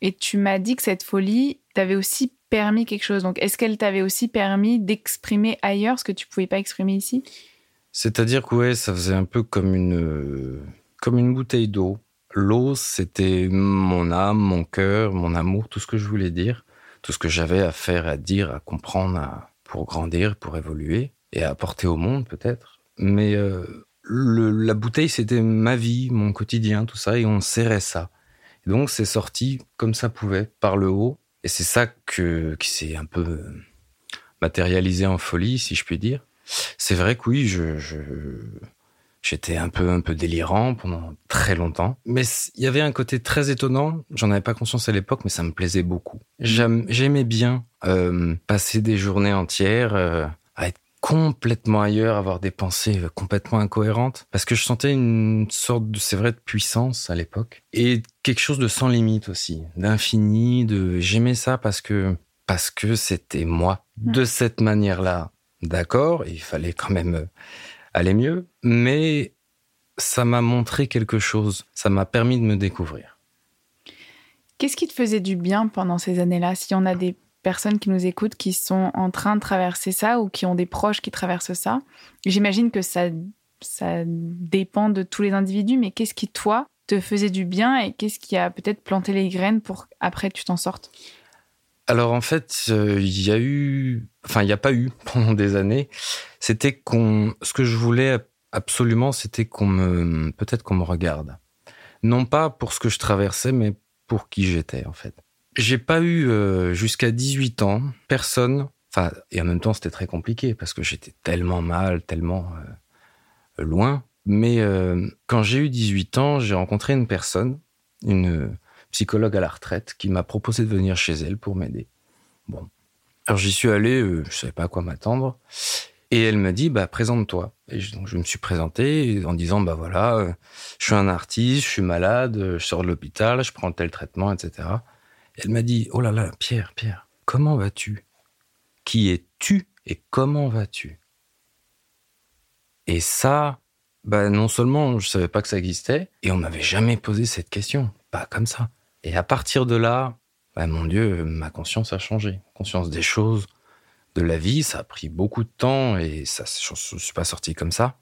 Et 0.00 0.12
tu 0.12 0.36
m'as 0.36 0.58
dit 0.58 0.74
que 0.76 0.82
cette 0.82 1.02
folie 1.04 1.60
t'avait 1.74 1.94
aussi 1.94 2.32
permis 2.50 2.84
quelque 2.86 3.04
chose. 3.04 3.22
Donc, 3.22 3.38
est-ce 3.40 3.56
qu'elle 3.56 3.78
t'avait 3.78 4.02
aussi 4.02 4.28
permis 4.28 4.78
d'exprimer 4.80 5.58
ailleurs 5.62 5.98
ce 5.98 6.04
que 6.04 6.12
tu 6.12 6.26
pouvais 6.26 6.46
pas 6.46 6.58
exprimer 6.58 6.94
ici? 6.94 7.22
C'est-à-dire 7.96 8.42
que 8.42 8.56
ouais, 8.56 8.74
ça 8.74 8.92
faisait 8.92 9.14
un 9.14 9.24
peu 9.24 9.44
comme 9.44 9.72
une 9.72 9.94
euh, 9.94 10.60
comme 11.00 11.16
une 11.16 11.32
bouteille 11.32 11.68
d'eau. 11.68 12.00
L'eau, 12.32 12.74
c'était 12.74 13.46
mon 13.48 14.10
âme, 14.10 14.36
mon 14.36 14.64
cœur, 14.64 15.12
mon 15.14 15.36
amour, 15.36 15.68
tout 15.68 15.78
ce 15.78 15.86
que 15.86 15.96
je 15.96 16.08
voulais 16.08 16.32
dire, 16.32 16.64
tout 17.02 17.12
ce 17.12 17.18
que 17.18 17.28
j'avais 17.28 17.60
à 17.60 17.70
faire, 17.70 18.08
à 18.08 18.16
dire, 18.16 18.52
à 18.52 18.58
comprendre, 18.58 19.46
pour 19.62 19.86
grandir, 19.86 20.34
pour 20.34 20.56
évoluer 20.56 21.12
et 21.32 21.44
à 21.44 21.50
apporter 21.50 21.86
au 21.86 21.96
monde 21.96 22.28
peut-être. 22.28 22.80
Mais 22.98 23.36
euh, 23.36 23.86
la 24.02 24.74
bouteille, 24.74 25.08
c'était 25.08 25.40
ma 25.40 25.76
vie, 25.76 26.10
mon 26.10 26.32
quotidien, 26.32 26.86
tout 26.86 26.96
ça, 26.96 27.16
et 27.16 27.24
on 27.24 27.40
serrait 27.40 27.78
ça. 27.78 28.10
Et 28.66 28.70
donc 28.70 28.90
c'est 28.90 29.04
sorti 29.04 29.60
comme 29.76 29.94
ça 29.94 30.08
pouvait, 30.08 30.50
par 30.58 30.76
le 30.76 30.88
haut, 30.88 31.20
et 31.44 31.48
c'est 31.48 31.62
ça 31.62 31.86
que 31.86 32.56
qui 32.58 32.70
s'est 32.70 32.96
un 32.96 33.04
peu 33.04 33.20
euh, 33.20 33.62
matérialisé 34.42 35.06
en 35.06 35.16
folie, 35.16 35.60
si 35.60 35.76
je 35.76 35.84
puis 35.84 35.98
dire. 35.98 36.26
C'est 36.86 36.96
vrai 36.96 37.16
que 37.16 37.30
oui, 37.30 37.48
je, 37.48 37.78
je- 37.78 37.96
j'étais 39.22 39.56
un 39.56 39.70
peu, 39.70 39.88
un 39.88 40.02
peu 40.02 40.14
délirant 40.14 40.74
pendant 40.74 41.14
très 41.28 41.54
longtemps. 41.54 41.96
Mais 42.04 42.24
il 42.56 42.62
y 42.62 42.66
avait 42.66 42.82
un 42.82 42.92
côté 42.92 43.20
très 43.20 43.48
étonnant. 43.48 44.04
J'en 44.14 44.30
avais 44.30 44.42
pas 44.42 44.52
conscience 44.52 44.86
à 44.90 44.92
l'époque, 44.92 45.20
mais 45.24 45.30
ça 45.30 45.42
me 45.42 45.52
plaisait 45.52 45.82
beaucoup. 45.82 46.20
J'aime- 46.40 46.84
J'aimais 46.90 47.24
bien 47.24 47.64
euh, 47.86 48.34
passer 48.46 48.82
des 48.82 48.98
journées 48.98 49.32
entières 49.32 49.94
euh, 49.94 50.26
à 50.56 50.68
être 50.68 50.78
complètement 51.00 51.80
ailleurs, 51.80 52.18
avoir 52.18 52.38
des 52.38 52.50
pensées 52.50 52.98
euh, 53.02 53.08
complètement 53.08 53.60
incohérentes, 53.60 54.26
parce 54.30 54.44
que 54.44 54.54
je 54.54 54.62
sentais 54.62 54.92
une 54.92 55.46
sorte 55.50 55.90
de, 55.90 55.98
c'est 55.98 56.16
vrai, 56.16 56.32
de 56.32 56.38
puissance 56.44 57.08
à 57.08 57.14
l'époque 57.14 57.62
et 57.72 58.02
quelque 58.22 58.40
chose 58.40 58.58
de 58.58 58.68
sans 58.68 58.88
limite 58.88 59.30
aussi, 59.30 59.62
d'infini. 59.78 60.66
De, 60.66 60.98
j'aimais 61.00 61.34
ça 61.34 61.56
parce 61.56 61.80
que 61.80 62.14
parce 62.46 62.70
que 62.70 62.94
c'était 62.94 63.46
moi 63.46 63.86
de 63.96 64.26
cette 64.26 64.60
manière-là. 64.60 65.30
D'accord, 65.64 66.26
il 66.26 66.42
fallait 66.42 66.74
quand 66.74 66.90
même 66.90 67.14
euh, 67.14 67.26
aller 67.94 68.12
mieux, 68.12 68.46
mais 68.62 69.32
ça 69.96 70.24
m'a 70.24 70.42
montré 70.42 70.88
quelque 70.88 71.18
chose, 71.18 71.64
ça 71.72 71.88
m'a 71.88 72.04
permis 72.04 72.38
de 72.38 72.44
me 72.44 72.56
découvrir. 72.56 73.18
Qu'est-ce 74.58 74.76
qui 74.76 74.86
te 74.86 74.92
faisait 74.92 75.20
du 75.20 75.36
bien 75.36 75.68
pendant 75.68 75.98
ces 75.98 76.18
années-là 76.20 76.54
S'il 76.54 76.72
y 76.72 76.78
en 76.78 76.86
a 76.86 76.94
des 76.94 77.16
personnes 77.42 77.78
qui 77.78 77.90
nous 77.90 78.04
écoutent 78.04 78.34
qui 78.34 78.52
sont 78.52 78.90
en 78.94 79.10
train 79.10 79.36
de 79.36 79.40
traverser 79.40 79.90
ça 79.90 80.20
ou 80.20 80.28
qui 80.28 80.44
ont 80.44 80.54
des 80.54 80.66
proches 80.66 81.00
qui 81.00 81.10
traversent 81.10 81.54
ça, 81.54 81.80
j'imagine 82.26 82.70
que 82.70 82.82
ça, 82.82 83.08
ça 83.60 84.02
dépend 84.06 84.90
de 84.90 85.02
tous 85.02 85.22
les 85.22 85.32
individus, 85.32 85.78
mais 85.78 85.90
qu'est-ce 85.90 86.14
qui, 86.14 86.28
toi, 86.28 86.66
te 86.86 87.00
faisait 87.00 87.30
du 87.30 87.46
bien 87.46 87.78
et 87.78 87.92
qu'est-ce 87.92 88.18
qui 88.18 88.36
a 88.36 88.50
peut-être 88.50 88.82
planté 88.82 89.12
les 89.12 89.28
graines 89.28 89.62
pour 89.62 89.86
après 90.00 90.30
tu 90.30 90.44
t'en 90.44 90.56
sortes? 90.56 90.90
Alors 91.86 92.12
en 92.12 92.20
fait, 92.20 92.66
euh, 92.70 93.00
il 93.00 93.22
y 93.22 93.30
a 93.30 93.38
eu, 93.38 94.08
enfin 94.24 94.42
il 94.42 94.46
n'y 94.46 94.52
a 94.52 94.58
pas 94.58 94.72
eu 94.72 94.90
pendant 95.12 95.34
des 95.34 95.56
années. 95.56 95.88
C'était 96.40 96.72
qu'on, 96.72 97.34
ce 97.42 97.52
que 97.52 97.64
je 97.64 97.76
voulais 97.76 98.18
absolument, 98.52 99.12
c'était 99.12 99.46
qu'on 99.46 99.66
me, 99.66 100.30
peut-être 100.32 100.62
qu'on 100.62 100.76
me 100.76 100.84
regarde, 100.84 101.36
non 102.02 102.24
pas 102.24 102.50
pour 102.50 102.72
ce 102.72 102.80
que 102.80 102.88
je 102.88 102.98
traversais, 102.98 103.52
mais 103.52 103.74
pour 104.06 104.28
qui 104.28 104.44
j'étais 104.44 104.86
en 104.86 104.92
fait. 104.92 105.14
J'ai 105.56 105.78
pas 105.78 106.00
eu 106.00 106.28
euh, 106.28 106.74
jusqu'à 106.74 107.10
18 107.10 107.62
ans 107.62 107.82
personne, 108.08 108.68
enfin 108.92 109.12
et 109.30 109.40
en 109.40 109.44
même 109.44 109.60
temps 109.60 109.72
c'était 109.72 109.90
très 109.90 110.06
compliqué 110.06 110.54
parce 110.54 110.74
que 110.74 110.82
j'étais 110.82 111.14
tellement 111.22 111.62
mal, 111.62 112.02
tellement 112.02 112.50
euh, 113.58 113.64
loin. 113.64 114.04
Mais 114.26 114.60
euh, 114.60 115.08
quand 115.26 115.42
j'ai 115.42 115.58
eu 115.58 115.68
18 115.68 116.18
ans, 116.18 116.38
j'ai 116.40 116.54
rencontré 116.54 116.94
une 116.94 117.06
personne, 117.06 117.60
une 118.02 118.56
psychologue 118.90 119.36
à 119.36 119.40
la 119.40 119.48
retraite, 119.48 119.94
qui 119.98 120.08
m'a 120.08 120.22
proposé 120.22 120.64
de 120.64 120.68
venir 120.68 120.96
chez 120.96 121.12
elle 121.12 121.36
pour 121.36 121.56
m'aider. 121.56 121.88
Bon. 122.48 122.68
Alors 123.26 123.38
j'y 123.38 123.52
suis 123.52 123.70
allé, 123.70 124.00
euh, 124.00 124.24
je 124.28 124.36
savais 124.36 124.52
pas 124.52 124.64
à 124.64 124.68
quoi 124.68 124.82
m'attendre. 124.82 125.38
Et 126.10 126.22
elle 126.22 126.36
me 126.36 126.52
dit, 126.52 126.68
bah, 126.70 126.86
présente-toi. 126.86 127.54
Et 127.68 127.80
je, 127.80 127.94
donc 127.94 128.06
je 128.06 128.16
me 128.16 128.22
suis 128.22 128.38
présenté 128.38 129.22
en 129.24 129.32
disant, 129.34 129.60
bah 129.60 129.74
voilà, 129.74 130.16
euh, 130.16 130.32
je 130.78 130.86
suis 130.86 130.94
un 130.94 131.08
artiste, 131.08 131.64
je 131.64 131.70
suis 131.70 131.82
malade, 131.82 132.36
euh, 132.36 132.58
je 132.58 132.66
sors 132.66 132.82
de 132.82 132.86
l'hôpital, 132.86 133.42
je 133.42 133.52
prends 133.52 133.72
tel 133.72 133.90
traitement, 133.90 134.32
etc. 134.32 134.68
Et 135.36 135.42
elle 135.44 135.50
m'a 135.50 135.62
dit, 135.62 135.88
oh 135.92 136.00
là 136.00 136.12
là, 136.12 136.30
Pierre, 136.38 136.72
Pierre, 136.76 137.08
comment 137.24 137.56
vas-tu? 137.56 138.04
Qui 138.84 139.10
es-tu 139.10 139.66
et 139.86 140.02
comment 140.10 140.48
vas-tu? 140.48 141.00
Et 142.86 143.00
ça, 143.00 143.60
bah, 144.04 144.28
non 144.28 144.48
seulement 144.48 144.98
je 144.98 145.08
savais 145.08 145.28
pas 145.28 145.40
que 145.40 145.48
ça 145.48 145.56
existait, 145.56 146.10
et 146.22 146.30
on 146.30 146.36
m'avait 146.36 146.62
jamais 146.62 146.98
posé 146.98 147.24
cette 147.24 147.48
question, 147.48 147.90
pas 148.10 148.26
comme 148.26 148.46
ça. 148.46 148.70
Et 149.02 149.16
à 149.16 149.22
partir 149.22 149.64
de 149.64 149.74
là, 149.74 150.18
bah, 150.56 150.66
mon 150.66 150.84
Dieu, 150.84 151.24
ma 151.24 151.50
conscience 151.50 151.92
a 151.92 151.98
changé. 151.98 152.40
Conscience 152.54 152.90
des 152.90 153.02
choses, 153.02 153.46
de 154.14 154.22
la 154.22 154.38
vie, 154.38 154.62
ça 154.62 154.78
a 154.78 154.84
pris 154.84 155.08
beaucoup 155.08 155.44
de 155.44 155.50
temps 155.56 155.96
et 155.96 156.24
ça, 156.24 156.44
je 156.44 156.94
ne 156.94 157.00
suis 157.00 157.12
pas 157.12 157.24
sorti 157.24 157.54
comme 157.54 157.72
ça. 157.72 157.98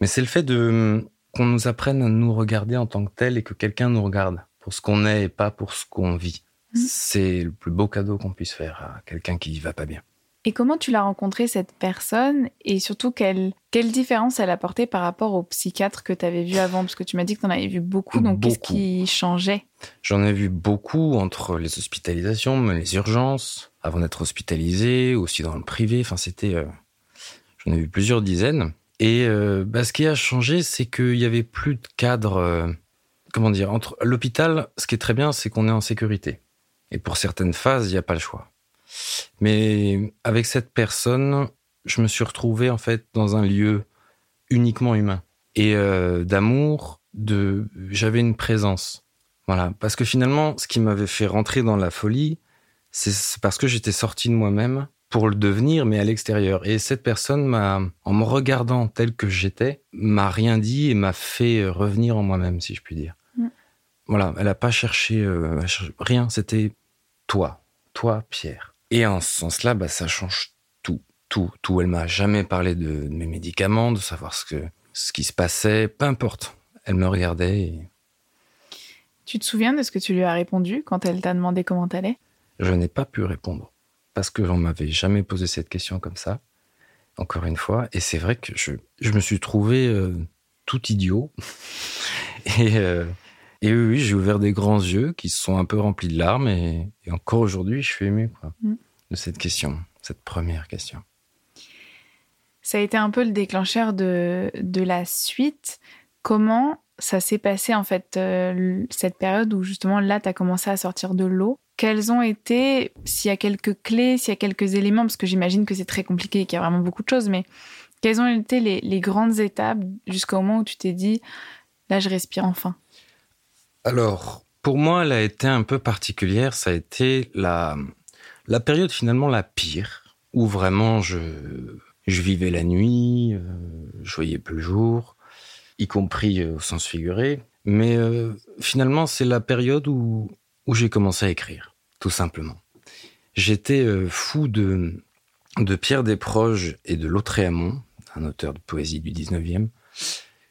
Mais 0.00 0.06
c'est 0.06 0.20
le 0.20 0.26
fait 0.26 0.42
de 0.42 1.08
qu'on 1.32 1.44
nous 1.44 1.68
apprenne 1.68 2.02
à 2.02 2.08
nous 2.08 2.34
regarder 2.34 2.76
en 2.76 2.86
tant 2.86 3.04
que 3.04 3.12
tel 3.14 3.36
et 3.36 3.42
que 3.42 3.52
quelqu'un 3.52 3.90
nous 3.90 4.02
regarde 4.02 4.42
pour 4.58 4.72
ce 4.72 4.80
qu'on 4.80 5.04
est 5.04 5.24
et 5.24 5.28
pas 5.28 5.50
pour 5.50 5.74
ce 5.74 5.84
qu'on 5.84 6.16
vit. 6.16 6.42
Mmh. 6.72 6.78
C'est 6.78 7.42
le 7.42 7.52
plus 7.52 7.70
beau 7.70 7.88
cadeau 7.88 8.16
qu'on 8.16 8.32
puisse 8.32 8.52
faire 8.52 8.82
à 8.82 9.02
quelqu'un 9.04 9.36
qui 9.36 9.58
va 9.60 9.74
pas 9.74 9.84
bien. 9.84 10.02
Et 10.46 10.52
comment 10.52 10.78
tu 10.78 10.92
l'as 10.92 11.02
rencontré 11.02 11.48
cette 11.48 11.72
personne 11.76 12.50
et 12.64 12.78
surtout 12.78 13.10
quelle, 13.10 13.52
quelle 13.72 13.90
différence 13.90 14.38
elle 14.38 14.48
apportait 14.48 14.86
par 14.86 15.02
rapport 15.02 15.34
au 15.34 15.42
psychiatre 15.42 16.04
que 16.04 16.12
tu 16.12 16.24
avais 16.24 16.44
vu 16.44 16.56
avant? 16.58 16.82
Parce 16.82 16.94
que 16.94 17.02
tu 17.02 17.16
m'as 17.16 17.24
dit 17.24 17.34
que 17.34 17.40
tu 17.40 17.46
en 17.46 17.50
avais 17.50 17.66
vu 17.66 17.80
beaucoup, 17.80 18.20
donc 18.20 18.40
qu'est-ce 18.40 18.60
qui 18.60 19.08
changeait? 19.08 19.66
J'en 20.02 20.22
ai 20.22 20.32
vu 20.32 20.48
beaucoup 20.48 21.14
entre 21.14 21.58
les 21.58 21.78
hospitalisations, 21.78 22.62
les 22.68 22.94
urgences, 22.94 23.72
avant 23.82 23.98
d'être 23.98 24.22
hospitalisé, 24.22 25.16
aussi 25.16 25.42
dans 25.42 25.56
le 25.56 25.64
privé. 25.64 26.00
Enfin, 26.00 26.16
c'était. 26.16 26.54
Euh, 26.54 26.64
j'en 27.58 27.72
ai 27.72 27.78
vu 27.78 27.88
plusieurs 27.88 28.22
dizaines. 28.22 28.72
Et 29.00 29.26
euh, 29.26 29.64
bah, 29.66 29.82
ce 29.82 29.92
qui 29.92 30.06
a 30.06 30.14
changé, 30.14 30.62
c'est 30.62 30.86
qu'il 30.86 31.16
y 31.16 31.24
avait 31.24 31.42
plus 31.42 31.74
de 31.74 31.88
cadre. 31.96 32.36
Euh, 32.36 32.68
comment 33.32 33.50
dire 33.50 33.72
Entre 33.72 33.96
l'hôpital, 34.00 34.68
ce 34.78 34.86
qui 34.86 34.94
est 34.94 34.98
très 34.98 35.12
bien, 35.12 35.32
c'est 35.32 35.50
qu'on 35.50 35.66
est 35.66 35.72
en 35.72 35.80
sécurité. 35.80 36.38
Et 36.92 36.98
pour 36.98 37.16
certaines 37.16 37.52
phases, 37.52 37.88
il 37.88 37.94
n'y 37.94 37.98
a 37.98 38.02
pas 38.02 38.14
le 38.14 38.20
choix. 38.20 38.52
Mais 39.40 40.14
avec 40.24 40.46
cette 40.46 40.72
personne, 40.72 41.48
je 41.84 42.00
me 42.00 42.08
suis 42.08 42.24
retrouvé 42.24 42.70
en 42.70 42.78
fait 42.78 43.06
dans 43.14 43.36
un 43.36 43.44
lieu 43.44 43.84
uniquement 44.50 44.94
humain 44.94 45.22
et 45.54 45.74
euh, 45.74 46.24
d'amour. 46.24 47.00
De, 47.14 47.68
j'avais 47.88 48.20
une 48.20 48.36
présence. 48.36 49.06
Voilà, 49.46 49.72
parce 49.80 49.96
que 49.96 50.04
finalement, 50.04 50.56
ce 50.58 50.68
qui 50.68 50.80
m'avait 50.80 51.06
fait 51.06 51.26
rentrer 51.26 51.62
dans 51.62 51.76
la 51.76 51.90
folie, 51.90 52.38
c'est 52.90 53.40
parce 53.40 53.58
que 53.58 53.66
j'étais 53.66 53.92
sorti 53.92 54.28
de 54.28 54.34
moi-même 54.34 54.88
pour 55.08 55.28
le 55.28 55.34
devenir, 55.34 55.86
mais 55.86 55.98
à 55.98 56.04
l'extérieur. 56.04 56.66
Et 56.66 56.78
cette 56.78 57.02
personne 57.02 57.46
m'a, 57.46 57.80
en 58.04 58.12
me 58.12 58.24
regardant 58.24 58.88
tel 58.88 59.14
que 59.14 59.28
j'étais, 59.28 59.82
m'a 59.92 60.30
rien 60.30 60.58
dit 60.58 60.90
et 60.90 60.94
m'a 60.94 61.12
fait 61.12 61.66
revenir 61.68 62.16
en 62.16 62.22
moi-même, 62.22 62.60
si 62.60 62.74
je 62.74 62.82
puis 62.82 62.96
dire. 62.96 63.14
Mm. 63.38 63.46
Voilà, 64.08 64.34
elle 64.36 64.44
n'a 64.44 64.54
pas 64.54 64.70
cherché 64.70 65.22
euh, 65.22 65.60
rien. 65.98 66.28
C'était 66.28 66.72
toi, 67.26 67.64
toi, 67.94 68.24
Pierre. 68.30 68.75
Et 68.90 69.06
en 69.06 69.20
ce 69.20 69.32
sens-là, 69.40 69.74
bah, 69.74 69.88
ça 69.88 70.06
change 70.06 70.52
tout, 70.82 71.02
tout, 71.28 71.50
tout. 71.62 71.80
Elle 71.80 71.88
m'a 71.88 72.06
jamais 72.06 72.44
parlé 72.44 72.74
de, 72.74 73.08
mes 73.08 73.26
médicaments, 73.26 73.92
de 73.92 73.98
savoir 73.98 74.34
ce 74.34 74.44
que, 74.44 74.64
ce 74.92 75.12
qui 75.12 75.24
se 75.24 75.32
passait, 75.32 75.88
peu 75.88 76.04
importe. 76.04 76.56
Elle 76.84 76.94
me 76.94 77.08
regardait. 77.08 77.90
Tu 79.24 79.38
te 79.38 79.44
souviens 79.44 79.72
de 79.72 79.82
ce 79.82 79.90
que 79.90 79.98
tu 79.98 80.14
lui 80.14 80.22
as 80.22 80.32
répondu 80.32 80.82
quand 80.84 81.04
elle 81.04 81.20
t'a 81.20 81.34
demandé 81.34 81.64
comment 81.64 81.88
t'allais? 81.88 82.18
Je 82.60 82.72
n'ai 82.72 82.88
pas 82.88 83.04
pu 83.04 83.24
répondre 83.24 83.72
parce 84.14 84.30
que 84.30 84.44
j'en 84.44 84.56
m'avait 84.56 84.88
jamais 84.88 85.22
posé 85.22 85.46
cette 85.46 85.68
question 85.68 86.00
comme 86.00 86.16
ça. 86.16 86.40
Encore 87.18 87.44
une 87.44 87.56
fois, 87.56 87.88
et 87.92 88.00
c'est 88.00 88.18
vrai 88.18 88.36
que 88.36 88.52
je, 88.56 88.72
je 89.00 89.10
me 89.12 89.20
suis 89.20 89.40
trouvé 89.40 89.88
euh, 89.88 90.14
tout 90.64 90.80
idiot. 90.92 91.32
et, 92.58 92.76
euh, 92.76 93.04
et 93.62 93.72
oui, 93.72 93.98
j'ai 93.98 94.14
ouvert 94.14 94.38
des 94.38 94.52
grands 94.52 94.80
yeux 94.80 95.12
qui 95.12 95.28
se 95.28 95.40
sont 95.40 95.56
un 95.56 95.64
peu 95.64 95.78
remplis 95.78 96.08
de 96.08 96.18
larmes 96.18 96.48
et, 96.48 96.92
encore 97.10 97.40
aujourd'hui, 97.40 97.82
je 97.82 97.90
suis 97.90 98.06
ému 98.06 98.30
mm. 98.62 98.74
de 99.10 99.16
cette 99.16 99.38
question, 99.38 99.78
cette 100.02 100.22
première 100.22 100.68
question. 100.68 101.02
Ça 102.62 102.78
a 102.78 102.80
été 102.80 102.96
un 102.96 103.10
peu 103.10 103.24
le 103.24 103.30
déclencheur 103.30 103.92
de, 103.92 104.50
de 104.60 104.82
la 104.82 105.04
suite. 105.04 105.78
Comment 106.22 106.80
ça 106.98 107.20
s'est 107.20 107.38
passé 107.38 107.74
en 107.74 107.84
fait, 107.84 108.16
euh, 108.16 108.84
cette 108.90 109.18
période 109.18 109.52
où 109.54 109.62
justement 109.62 110.00
là, 110.00 110.20
tu 110.20 110.28
as 110.28 110.32
commencé 110.32 110.70
à 110.70 110.76
sortir 110.76 111.14
de 111.14 111.24
l'eau? 111.24 111.58
Quelles 111.76 112.10
ont 112.10 112.22
été, 112.22 112.92
s'il 113.04 113.28
y 113.28 113.32
a 113.32 113.36
quelques 113.36 113.80
clés, 113.82 114.16
s'il 114.16 114.30
y 114.30 114.32
a 114.32 114.36
quelques 114.36 114.74
éléments, 114.74 115.02
parce 115.02 115.18
que 115.18 115.26
j'imagine 115.26 115.66
que 115.66 115.74
c'est 115.74 115.84
très 115.84 116.04
compliqué 116.04 116.40
et 116.40 116.46
qu'il 116.46 116.56
y 116.56 116.58
a 116.58 116.62
vraiment 116.62 116.80
beaucoup 116.80 117.02
de 117.02 117.08
choses, 117.08 117.28
mais 117.28 117.44
quelles 118.00 118.20
ont 118.20 118.26
été 118.26 118.60
les, 118.60 118.80
les 118.80 119.00
grandes 119.00 119.38
étapes 119.40 119.78
jusqu'au 120.06 120.36
moment 120.36 120.58
où 120.58 120.64
tu 120.64 120.76
t'es 120.76 120.92
dit, 120.92 121.20
là, 121.90 122.00
je 122.00 122.08
respire 122.08 122.44
enfin? 122.44 122.76
Alors, 123.86 124.44
pour 124.62 124.78
moi, 124.78 125.04
elle 125.04 125.12
a 125.12 125.22
été 125.22 125.46
un 125.46 125.62
peu 125.62 125.78
particulière. 125.78 126.54
Ça 126.54 126.70
a 126.70 126.72
été 126.72 127.30
la, 127.34 127.76
période 128.64 128.90
finalement 128.90 129.28
la 129.28 129.44
pire, 129.44 130.16
où 130.32 130.48
vraiment 130.48 131.00
je, 131.00 131.18
vivais 132.08 132.50
la 132.50 132.64
nuit, 132.64 133.34
euh, 133.34 133.42
je 134.02 134.16
voyais 134.16 134.38
plus 134.38 134.56
le 134.56 134.62
jour, 134.62 135.16
y 135.78 135.86
compris 135.86 136.40
euh, 136.40 136.56
au 136.56 136.58
sens 136.58 136.84
figuré. 136.84 137.44
Mais 137.64 137.96
euh, 137.96 138.32
finalement, 138.58 139.06
c'est 139.06 139.24
la 139.24 139.38
période 139.38 139.86
où, 139.86 140.32
où 140.66 140.74
j'ai 140.74 140.90
commencé 140.90 141.24
à 141.24 141.28
écrire, 141.28 141.76
tout 142.00 142.10
simplement. 142.10 142.60
J'étais 143.34 143.86
fou 144.08 144.48
de, 144.48 145.00
de 145.58 145.76
Pierre 145.76 146.02
Desproges 146.02 146.76
et 146.86 146.96
de 146.96 147.06
Lautréamont, 147.06 147.80
un 148.16 148.24
auteur 148.24 148.52
de 148.52 148.58
poésie 148.66 148.98
du 148.98 149.12
19e. 149.12 149.68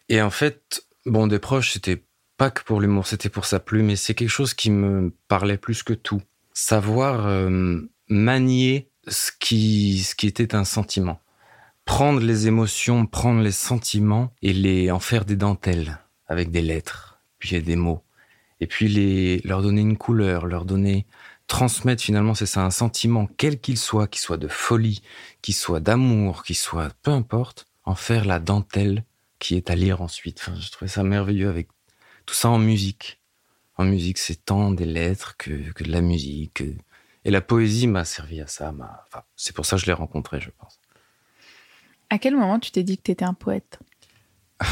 Et 0.07 0.21
en 0.21 0.29
fait, 0.29 0.85
bon, 1.05 1.27
Desproges, 1.27 1.73
c'était 1.73 2.01
pas 2.37 2.51
que 2.51 2.63
pour 2.63 2.81
l'humour, 2.81 3.07
c'était 3.07 3.29
pour 3.29 3.45
sa 3.45 3.59
plume, 3.59 3.87
mais 3.87 3.95
c'est 3.95 4.13
quelque 4.13 4.29
chose 4.29 4.53
qui 4.53 4.71
me 4.71 5.13
parlait 5.27 5.57
plus 5.57 5.83
que 5.83 5.93
tout. 5.93 6.21
Savoir 6.53 7.27
euh, 7.27 7.81
manier 8.09 8.89
ce 9.07 9.31
qui, 9.37 9.99
ce 9.99 10.15
qui 10.15 10.27
était 10.27 10.55
un 10.55 10.65
sentiment. 10.65 11.19
Prendre 11.85 12.19
les 12.19 12.47
émotions, 12.47 13.05
prendre 13.05 13.41
les 13.41 13.51
sentiments 13.51 14.33
et 14.41 14.53
les 14.53 14.91
en 14.91 14.99
faire 14.99 15.25
des 15.25 15.35
dentelles 15.35 15.99
avec 16.27 16.51
des 16.51 16.61
lettres, 16.61 17.19
puis 17.37 17.61
des 17.61 17.75
mots. 17.75 18.03
Et 18.59 18.67
puis 18.67 18.87
les, 18.87 19.41
leur 19.43 19.61
donner 19.61 19.81
une 19.81 19.97
couleur, 19.97 20.47
leur 20.47 20.65
donner, 20.65 21.05
transmettre 21.47 22.01
finalement, 22.01 22.33
c'est 22.33 22.45
ça, 22.45 22.63
un 22.63 22.71
sentiment, 22.71 23.29
quel 23.37 23.59
qu'il 23.59 23.77
soit, 23.77 24.07
qu'il 24.07 24.21
soit 24.21 24.37
de 24.37 24.47
folie, 24.47 25.01
qu'il 25.41 25.53
soit 25.53 25.79
d'amour, 25.79 26.43
qu'il 26.43 26.55
soit, 26.55 26.91
peu 27.03 27.11
importe, 27.11 27.67
en 27.83 27.95
faire 27.95 28.25
la 28.25 28.39
dentelle 28.39 29.03
qui 29.39 29.55
est 29.55 29.69
à 29.69 29.75
lire 29.75 30.01
ensuite. 30.01 30.49
Je 30.59 30.71
trouvais 30.71 30.89
ça 30.89 31.03
merveilleux 31.03 31.49
avec 31.49 31.67
tout 32.25 32.36
ça 32.36 32.50
en 32.50 32.60
musique. 32.60 33.20
En 33.77 33.86
musique, 33.86 34.17
c'est 34.17 34.46
tant 34.46 34.72
des 34.72 34.86
lettres 34.86 35.36
que, 35.38 35.51
de 35.51 35.91
la 35.91 36.01
musique. 36.01 36.63
Et 37.25 37.32
la 37.32 37.41
poésie 37.41 37.88
m'a 37.88 38.05
servi 38.05 38.41
à 38.41 38.48
ça. 38.48 38.74
Enfin, 39.08 39.24
c'est 39.36 39.55
pour 39.55 39.65
ça 39.65 39.75
que 39.75 39.82
je 39.82 39.88
l'ai 39.88 39.94
rencontré, 39.94 40.39
je 40.39 40.50
pense. 40.58 40.79
À 42.10 42.20
quel 42.20 42.36
moment 42.36 42.60
tu 42.60 42.72
t'es 42.72 42.84
dit 42.84 42.98
que 42.98 43.03
tu 43.03 43.12
étais 43.12 43.25
un 43.25 43.34
poète? 43.34 43.79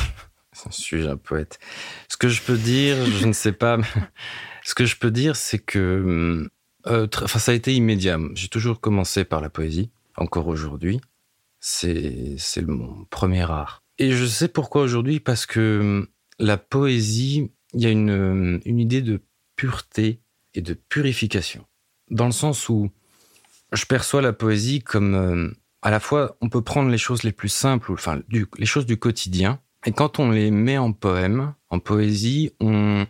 Suis-je 0.70 1.08
un 1.08 1.18
poète? 1.18 1.60
Ce 2.08 2.16
que 2.16 2.30
je 2.30 2.42
peux 2.42 2.58
dire, 2.58 3.06
je 3.06 3.26
ne 3.26 3.34
sais 3.34 3.54
pas. 3.54 3.78
Ce 4.64 4.76
que 4.76 4.86
je 4.86 4.96
peux 4.96 5.12
dire, 5.12 5.36
c'est 5.36 5.60
que 5.60 6.50
euh, 6.88 7.08
enfin, 7.22 7.40
ça 7.40 7.52
a 7.52 7.56
été 7.56 7.74
immédiat. 7.74 8.18
J'ai 8.34 8.48
toujours 8.48 8.80
commencé 8.80 9.24
par 9.24 9.42
la 9.42 9.50
poésie, 9.50 9.92
encore 10.16 10.48
aujourd'hui. 10.48 11.02
C'est 11.60 12.38
mon 12.66 13.06
premier 13.06 13.50
art. 13.50 13.84
Et 13.98 14.12
je 14.12 14.26
sais 14.26 14.48
pourquoi 14.48 14.82
aujourd'hui, 14.82 15.20
parce 15.20 15.46
que 15.46 16.10
la 16.40 16.58
poésie, 16.58 17.52
il 17.74 17.82
y 17.82 17.86
a 17.86 17.90
une, 17.90 18.62
idée 18.66 19.02
de 19.02 19.22
pureté 19.56 20.22
et 20.54 20.62
de 20.62 20.74
purification. 20.74 21.66
Dans 22.10 22.26
le 22.26 22.32
sens 22.32 22.70
où 22.70 22.90
je 23.72 23.86
perçois 23.86 24.22
la 24.22 24.34
poésie 24.34 24.82
comme 24.82 25.16
euh, 25.16 25.52
à 25.82 25.90
la 25.90 26.00
fois 26.00 26.38
on 26.42 26.50
peut 26.50 26.62
prendre 26.62 26.90
les 26.90 26.98
choses 26.98 27.24
les 27.24 27.32
plus 27.32 27.50
simples, 27.50 27.92
enfin 27.92 28.22
les 28.30 28.66
choses 28.66 28.86
du 28.86 28.98
quotidien, 28.98 29.60
et 29.86 29.92
quand 29.92 30.20
on 30.20 30.32
les 30.32 30.52
met 30.52 30.78
en 30.78 30.94
poème, 30.94 31.54
en 31.70 31.80
poésie, 31.80 32.52
on, 32.62 33.06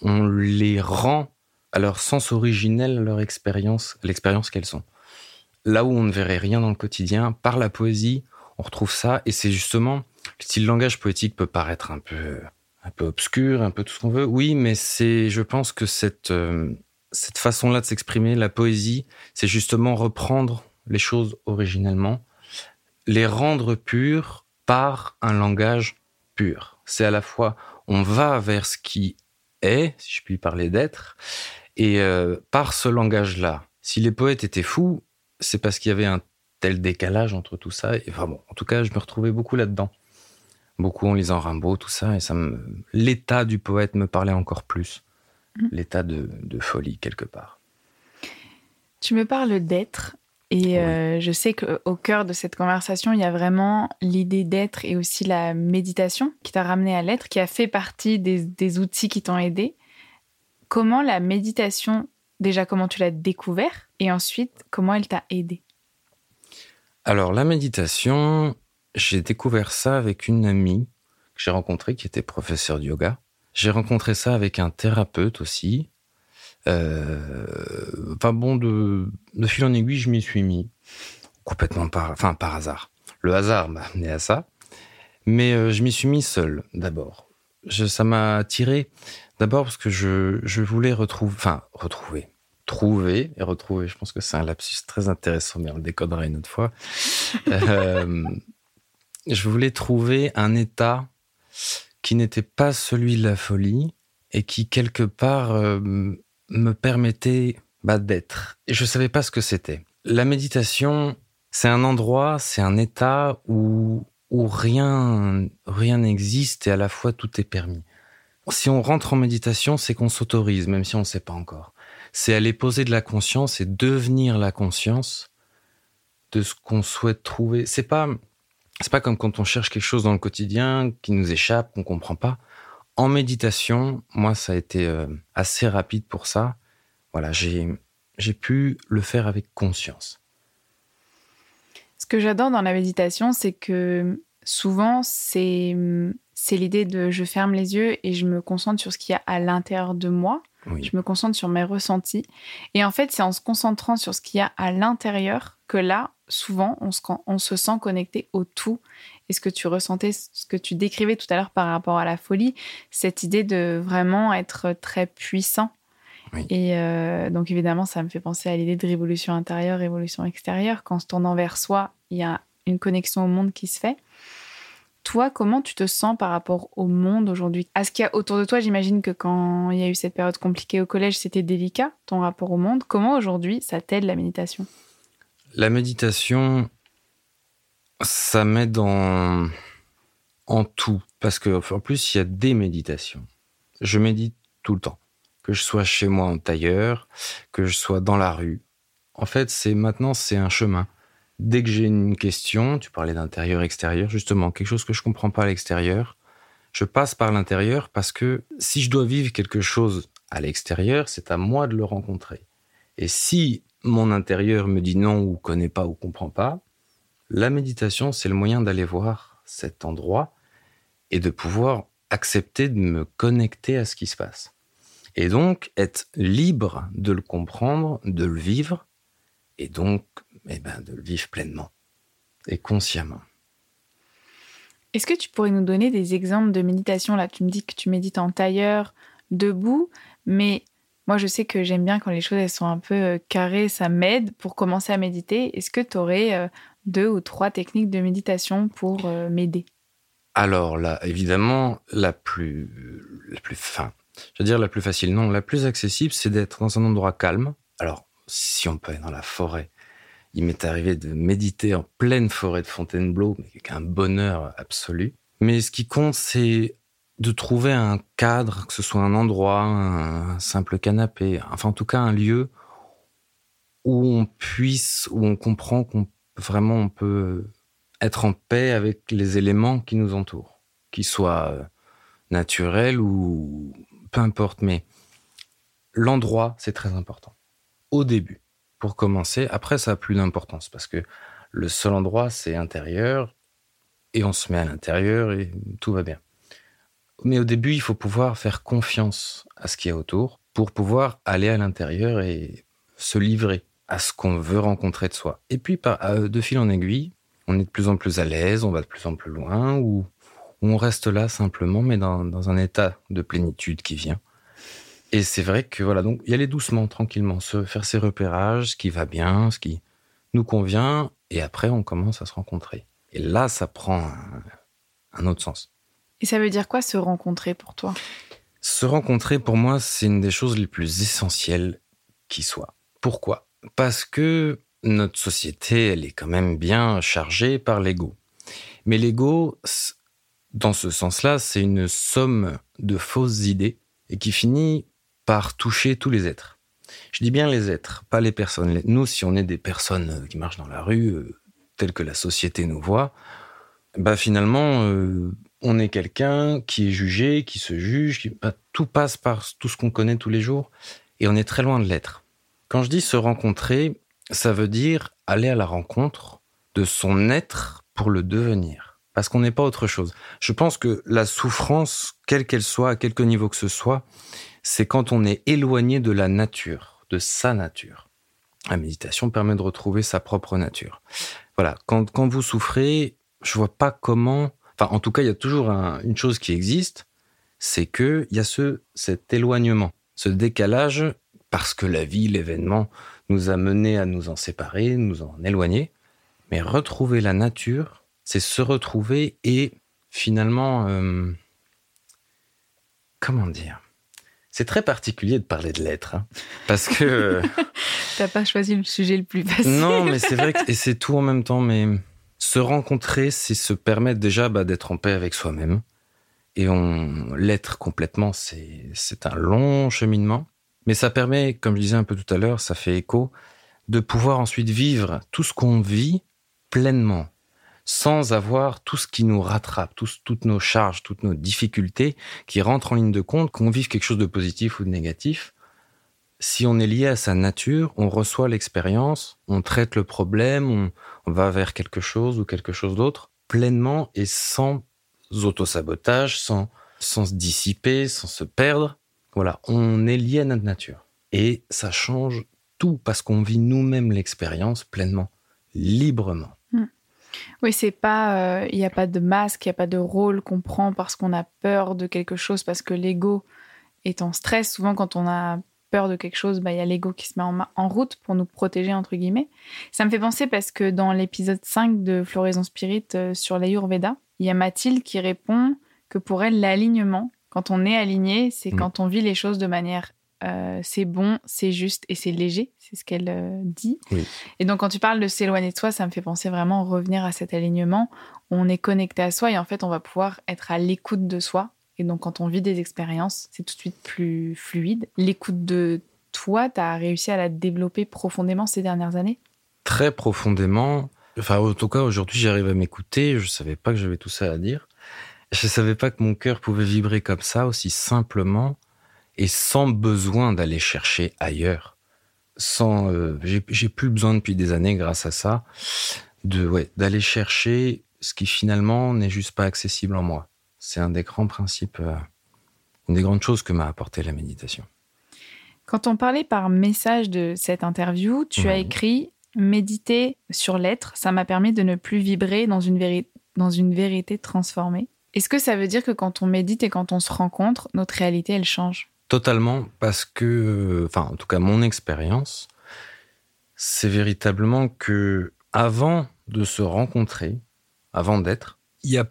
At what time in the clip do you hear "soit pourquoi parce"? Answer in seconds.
332.42-334.04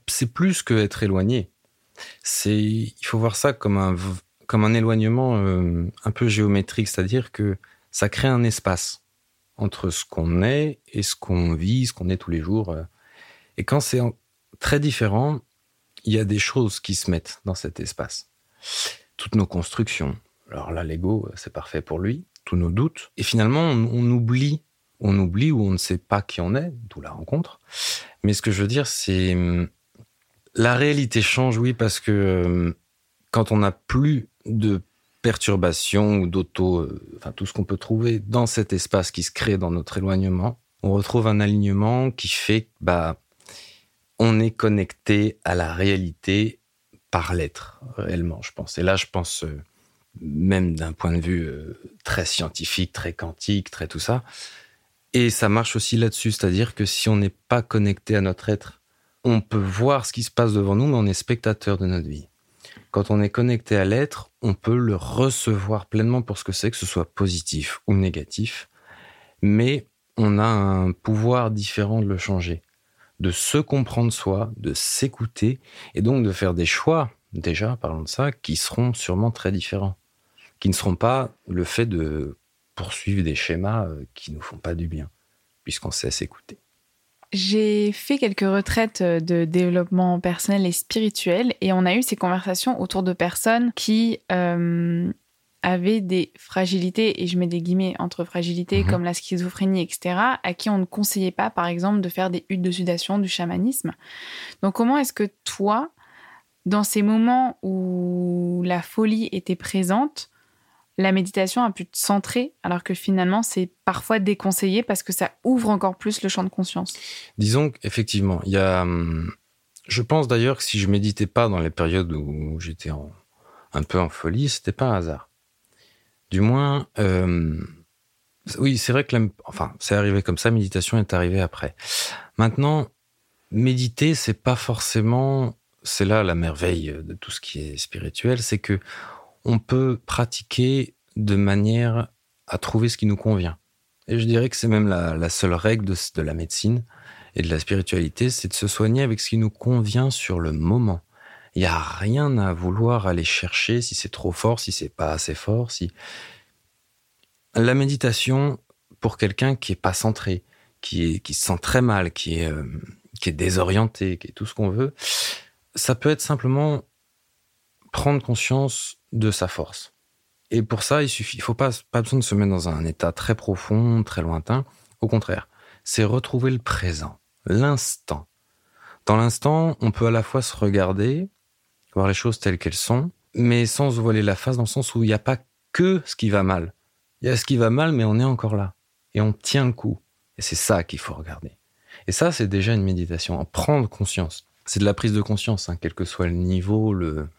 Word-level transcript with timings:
c'est 0.07 0.33
plus 0.33 0.63
que 0.63 0.73
être 0.73 1.03
éloigné. 1.03 1.51
Il 2.45 2.93
faut 3.03 3.19
voir 3.19 3.35
ça 3.35 3.53
comme 3.53 3.77
un, 3.77 3.95
comme 4.47 4.63
un 4.63 4.73
éloignement 4.73 5.37
euh, 5.37 5.89
un 6.03 6.11
peu 6.11 6.27
géométrique, 6.27 6.87
c'est-à-dire 6.87 7.31
que 7.31 7.57
ça 7.91 8.09
crée 8.09 8.27
un 8.27 8.43
espace 8.43 9.03
entre 9.57 9.89
ce 9.89 10.03
qu'on 10.03 10.41
est 10.43 10.79
et 10.89 11.03
ce 11.03 11.15
qu'on 11.15 11.53
vit, 11.53 11.87
ce 11.87 11.93
qu'on 11.93 12.09
est 12.09 12.17
tous 12.17 12.31
les 12.31 12.41
jours. 12.41 12.69
Euh. 12.69 12.83
Et 13.57 13.63
quand 13.63 13.79
c'est 13.79 14.01
très 14.59 14.79
différent, 14.79 15.39
il 16.03 16.13
y 16.13 16.19
a 16.19 16.25
des 16.25 16.39
choses 16.39 16.79
qui 16.79 16.95
se 16.95 17.09
mettent 17.09 17.41
dans 17.45 17.55
cet 17.55 17.79
espace 17.79 18.29
toutes 19.17 19.35
nos 19.35 19.45
constructions. 19.45 20.17
Alors 20.51 20.71
là, 20.71 20.83
l'ego, 20.83 21.29
c'est 21.35 21.53
parfait 21.53 21.81
pour 21.81 21.99
lui, 21.99 22.25
tous 22.43 22.55
nos 22.55 22.69
doutes. 22.69 23.11
Et 23.17 23.23
finalement, 23.23 23.69
on, 23.69 24.11
oublie, 24.11 24.61
on 24.99 25.17
oublie 25.19 25.51
ou 25.51 25.61
on 25.61 25.71
ne 25.71 25.77
sait 25.77 25.97
pas 25.97 26.21
qui 26.21 26.41
on 26.41 26.55
est, 26.55 26.71
d'où 26.89 27.01
la 27.01 27.11
rencontre. 27.11 27.59
Mais 28.23 28.33
ce 28.33 28.41
que 28.41 28.51
je 28.51 28.61
veux 28.61 28.67
dire, 28.67 28.87
c'est 28.87 29.33
hum, 29.33 29.69
la 30.53 30.75
réalité 30.75 31.21
change, 31.21 31.57
oui, 31.57 31.73
parce 31.73 31.99
que 31.99 32.43
hum, 32.45 32.75
quand 33.31 33.51
on 33.51 33.57
n'a 33.57 33.71
plus 33.71 34.27
de 34.45 34.81
perturbations 35.21 36.19
ou 36.19 36.27
d'auto, 36.27 36.79
euh, 36.79 37.01
enfin 37.17 37.31
tout 37.31 37.45
ce 37.45 37.53
qu'on 37.53 37.63
peut 37.63 37.77
trouver 37.77 38.19
dans 38.19 38.45
cet 38.45 38.73
espace 38.73 39.11
qui 39.11 39.23
se 39.23 39.31
crée 39.31 39.57
dans 39.57 39.71
notre 39.71 39.97
éloignement, 39.97 40.59
on 40.83 40.93
retrouve 40.93 41.27
un 41.27 41.39
alignement 41.39 42.11
qui 42.11 42.27
fait 42.27 42.67
bah 42.79 43.17
on 44.19 44.39
est 44.39 44.51
connecté 44.51 45.39
à 45.43 45.55
la 45.55 45.73
réalité 45.73 46.59
par 47.11 47.33
l'être, 47.33 47.79
réellement, 47.97 48.41
je 48.41 48.51
pense. 48.51 48.77
Et 48.77 48.83
là, 48.83 48.95
je 48.95 49.05
pense, 49.11 49.43
euh, 49.43 49.61
même 50.19 50.75
d'un 50.75 50.93
point 50.93 51.11
de 51.11 51.21
vue 51.21 51.45
euh, 51.45 51.79
très 52.03 52.25
scientifique, 52.25 52.93
très 52.93 53.13
quantique, 53.13 53.71
très 53.71 53.87
tout 53.87 53.99
ça. 53.99 54.23
Et 55.15 55.29
ça 55.29 55.49
marche 55.49 55.75
aussi 55.75 55.95
là-dessus, 55.97 56.31
c'est-à-dire 56.31 56.75
que 56.75 56.85
si 56.85 57.09
on 57.09 57.15
n'est 57.15 57.33
pas 57.47 57.61
connecté 57.61 58.15
à 58.15 58.21
notre 58.21 58.49
être, 58.49 58.81
on 59.23 59.41
peut 59.41 59.57
voir 59.57 60.05
ce 60.05 60.13
qui 60.13 60.23
se 60.23 60.29
passe 60.29 60.53
devant 60.53 60.75
nous, 60.75 60.85
mais 60.87 60.97
on 60.97 61.05
est 61.05 61.13
spectateur 61.13 61.77
de 61.77 61.87
notre 61.87 62.07
vie. 62.07 62.27
Quand 62.91 63.09
on 63.09 63.21
est 63.21 63.29
connecté 63.29 63.77
à 63.77 63.85
l'être, 63.85 64.29
on 64.41 64.53
peut 64.53 64.77
le 64.77 64.95
recevoir 64.95 65.85
pleinement 65.85 66.21
pour 66.21 66.37
ce 66.37 66.43
que 66.43 66.51
c'est, 66.51 66.69
que 66.69 66.77
ce 66.77 66.85
soit 66.85 67.11
positif 67.15 67.79
ou 67.87 67.93
négatif, 67.93 68.69
mais 69.41 69.87
on 70.17 70.37
a 70.37 70.45
un 70.45 70.91
pouvoir 70.91 71.49
différent 71.49 72.01
de 72.01 72.07
le 72.07 72.17
changer 72.17 72.61
de 73.19 73.31
se 73.31 73.57
comprendre 73.57 74.11
soi, 74.11 74.51
de 74.57 74.73
s'écouter, 74.73 75.59
et 75.93 76.01
donc 76.01 76.25
de 76.25 76.31
faire 76.31 76.53
des 76.53 76.65
choix, 76.65 77.11
déjà, 77.33 77.77
parlons 77.77 78.03
de 78.03 78.07
ça, 78.07 78.31
qui 78.31 78.55
seront 78.55 78.93
sûrement 78.93 79.31
très 79.31 79.51
différents, 79.51 79.97
qui 80.59 80.69
ne 80.69 80.73
seront 80.73 80.95
pas 80.95 81.31
le 81.47 81.63
fait 81.63 81.85
de 81.85 82.37
poursuivre 82.75 83.23
des 83.23 83.35
schémas 83.35 83.85
euh, 83.85 84.05
qui 84.13 84.31
nous 84.31 84.41
font 84.41 84.57
pas 84.57 84.75
du 84.75 84.87
bien, 84.87 85.09
puisqu'on 85.63 85.91
sait 85.91 86.11
s'écouter. 86.11 86.59
J'ai 87.33 87.91
fait 87.91 88.17
quelques 88.17 88.41
retraites 88.41 89.01
euh, 89.01 89.19
de 89.19 89.45
développement 89.45 90.19
personnel 90.19 90.65
et 90.65 90.71
spirituel 90.71 91.55
et 91.61 91.73
on 91.73 91.85
a 91.85 91.95
eu 91.95 92.03
ces 92.03 92.15
conversations 92.15 92.79
autour 92.79 93.03
de 93.03 93.13
personnes 93.13 93.73
qui 93.73 94.19
euh, 94.31 95.11
avaient 95.63 96.01
des 96.01 96.31
fragilités, 96.37 97.23
et 97.23 97.27
je 97.27 97.39
mets 97.39 97.47
des 97.47 97.61
guillemets 97.61 97.95
entre 97.97 98.23
fragilités 98.23 98.83
Mhm. 98.83 98.89
comme 98.89 99.03
la 99.03 99.15
schizophrénie, 99.15 99.81
etc., 99.81 100.15
à 100.43 100.53
qui 100.53 100.69
on 100.69 100.77
ne 100.77 100.85
conseillait 100.85 101.31
pas, 101.31 101.49
par 101.49 101.65
exemple, 101.65 102.01
de 102.01 102.09
faire 102.09 102.29
des 102.29 102.45
huttes 102.49 102.61
de 102.61 102.69
sudation, 102.69 103.17
du 103.17 103.27
chamanisme. 103.27 103.93
Donc 104.61 104.75
comment 104.75 104.97
est-ce 104.97 105.11
que 105.11 105.27
toi, 105.43 105.89
dans 106.67 106.83
ces 106.83 107.01
moments 107.01 107.57
où 107.63 108.61
la 108.63 108.83
folie 108.83 109.27
était 109.31 109.55
présente, 109.55 110.29
la 110.97 111.11
méditation 111.11 111.63
a 111.63 111.71
pu 111.71 111.85
te 111.85 111.97
centrer, 111.97 112.53
alors 112.63 112.83
que 112.83 112.93
finalement 112.93 113.43
c'est 113.43 113.69
parfois 113.83 114.19
déconseillé 114.19 114.81
parce 114.83 115.03
que 115.03 115.11
ça 115.13 115.31
ouvre 115.43 115.69
encore 115.69 115.97
plus 115.97 116.21
le 116.21 116.29
champ 116.29 116.43
de 116.43 116.49
conscience 116.49 116.93
Disons 117.37 117.69
qu'effectivement, 117.71 118.41
il 118.45 118.51
y 118.53 118.57
a. 118.57 118.81
hum, 118.83 119.31
Je 119.87 120.01
pense 120.01 120.27
d'ailleurs 120.27 120.57
que 120.57 120.63
si 120.63 120.79
je 120.79 120.87
méditais 120.87 121.27
pas 121.27 121.49
dans 121.49 121.59
les 121.59 121.69
périodes 121.69 122.11
où 122.13 122.59
j'étais 122.59 122.91
un 123.73 123.83
peu 123.83 123.99
en 123.99 124.09
folie, 124.09 124.47
c'était 124.49 124.71
pas 124.71 124.85
un 124.85 124.93
hasard. 124.97 125.29
Du 126.31 126.39
moins, 126.41 126.87
euh, 126.97 127.61
oui, 128.57 128.77
c'est 128.77 128.91
vrai 128.93 129.03
que 129.03 129.15
la- 129.17 129.27
enfin, 129.45 129.73
c'est 129.79 129.95
arrivé 129.95 130.21
comme 130.23 130.37
ça. 130.37 130.49
Méditation 130.49 130.97
est 130.97 131.13
arrivée 131.13 131.41
après. 131.41 131.75
Maintenant, 132.37 132.87
méditer, 133.51 134.15
c'est 134.15 134.33
pas 134.41 134.55
forcément. 134.55 135.55
C'est 135.83 136.05
là 136.05 136.23
la 136.23 136.33
merveille 136.35 136.95
de 137.03 137.13
tout 137.13 137.29
ce 137.31 137.39
qui 137.41 137.59
est 137.59 137.77
spirituel, 137.77 138.41
c'est 138.41 138.57
que 138.59 138.79
on 139.45 139.59
peut 139.59 139.99
pratiquer 140.05 140.95
de 141.15 141.35
manière 141.35 142.09
à 142.47 142.57
trouver 142.57 142.89
ce 142.89 142.97
qui 142.97 143.05
nous 143.05 143.15
convient. 143.15 143.57
Et 144.07 144.19
je 144.19 144.25
dirais 144.25 144.49
que 144.49 144.55
c'est 144.55 144.67
même 144.67 144.87
la, 144.87 145.15
la 145.15 145.29
seule 145.29 145.53
règle 145.53 145.85
de, 145.85 146.21
la 146.21 146.33
médecine 146.33 146.83
et 147.35 147.41
de 147.41 147.49
la 147.49 147.59
spiritualité, 147.59 148.29
c'est 148.29 148.49
de 148.49 148.53
se 148.53 148.67
soigner 148.67 149.01
avec 149.01 149.19
ce 149.19 149.29
qui 149.29 149.37
nous 149.37 149.49
convient 149.49 150.11
sur 150.11 150.39
le 150.39 150.51
moment. 150.51 151.01
Il 151.55 151.59
n'y 151.59 151.65
a 151.65 151.79
rien 151.79 152.37
à 152.37 152.53
vouloir 152.53 153.07
aller 153.07 153.23
chercher 153.23 153.81
si 153.81 153.95
c'est 153.95 154.09
trop 154.09 154.31
fort, 154.31 154.59
si 154.59 154.71
c'est 154.71 154.89
pas 154.89 155.13
assez 155.13 155.33
fort, 155.33 155.71
si 155.71 155.91
la 157.55 157.73
méditation 157.73 158.59
pour 158.99 159.17
quelqu'un 159.17 159.55
qui 159.55 159.71
est 159.71 159.77
pas 159.77 159.93
centré, 159.93 160.43
qui 160.81 161.21
se 161.27 161.45
sent 161.45 161.57
très 161.61 161.81
mal, 161.81 162.11
qui 162.11 162.39
est 162.39 162.51
euh, 162.51 162.63
qui 163.19 163.29
est 163.29 163.33
désorienté, 163.33 164.17
qui 164.17 164.27
est 164.27 164.31
tout 164.31 164.45
ce 164.45 164.53
qu'on 164.53 164.69
veut, 164.69 164.93
ça 165.73 165.95
peut 165.95 166.09
être 166.09 166.21
simplement 166.21 166.83
prendre 167.91 168.21
conscience 168.23 168.97
de 169.15 169.31
sa 169.31 169.47
force. 169.47 169.93
Et 170.51 170.61
pour 170.61 170.83
ça, 170.83 171.01
il 171.01 171.09
suffit, 171.09 171.37
il 171.37 171.41
faut 171.41 171.55
pas 171.55 171.71
pas 171.91 172.01
besoin 172.03 172.19
de 172.19 172.23
se 172.23 172.35
mettre 172.35 172.51
dans 172.51 172.69
un 172.69 172.85
état 172.85 173.11
très 173.11 173.33
profond, 173.33 174.03
très 174.03 174.21
lointain. 174.21 174.63
Au 175.01 175.07
contraire, 175.07 175.47
c'est 175.83 176.03
retrouver 176.03 176.51
le 176.51 176.59
présent, 176.59 177.19
l'instant. 177.45 178.27
Dans 179.05 179.17
l'instant, 179.17 179.75
on 179.81 179.91
peut 179.91 180.07
à 180.07 180.11
la 180.11 180.23
fois 180.23 180.41
se 180.41 180.55
regarder, 180.55 181.29
voir 181.95 182.07
les 182.07 182.13
choses 182.13 182.39
telles 182.39 182.57
qu'elles 182.59 182.73
sont, 182.73 183.11
mais 183.33 183.65
sans 183.65 183.91
se 183.91 183.99
voiler 183.99 184.21
la 184.21 184.35
face, 184.35 184.55
dans 184.57 184.63
le 184.63 184.67
sens 184.67 184.93
où 184.95 185.03
il 185.03 185.07
n'y 185.07 185.13
a 185.13 185.19
pas 185.19 185.37
que 185.71 186.01
ce 186.05 186.15
qui 186.15 186.29
va 186.29 186.43
mal. 186.43 186.73
Il 187.21 187.27
y 187.27 187.31
a 187.31 187.37
ce 187.37 187.45
qui 187.45 187.57
va 187.57 187.69
mal, 187.69 187.91
mais 187.91 188.03
on 188.03 188.19
est 188.19 188.23
encore 188.23 188.55
là. 188.55 188.75
Et 189.13 189.21
on 189.21 189.33
tient 189.33 189.65
le 189.65 189.73
coup. 189.73 189.99
Et 190.37 190.41
c'est 190.41 190.55
ça 190.55 190.83
qu'il 190.83 190.99
faut 190.99 191.13
regarder. 191.13 191.51
Et 192.07 192.11
ça, 192.11 192.31
c'est 192.31 192.47
déjà 192.47 192.73
une 192.73 192.83
méditation, 192.83 193.39
en 193.39 193.45
prendre 193.45 193.87
conscience. 193.89 194.47
C'est 194.65 194.79
de 194.79 194.85
la 194.85 194.93
prise 194.93 195.13
de 195.13 195.21
conscience, 195.21 195.69
hein, 195.69 195.77
quel 195.79 195.93
que 195.93 196.05
soit 196.05 196.27
le 196.27 196.33
niveau, 196.33 196.93
le, 196.93 197.29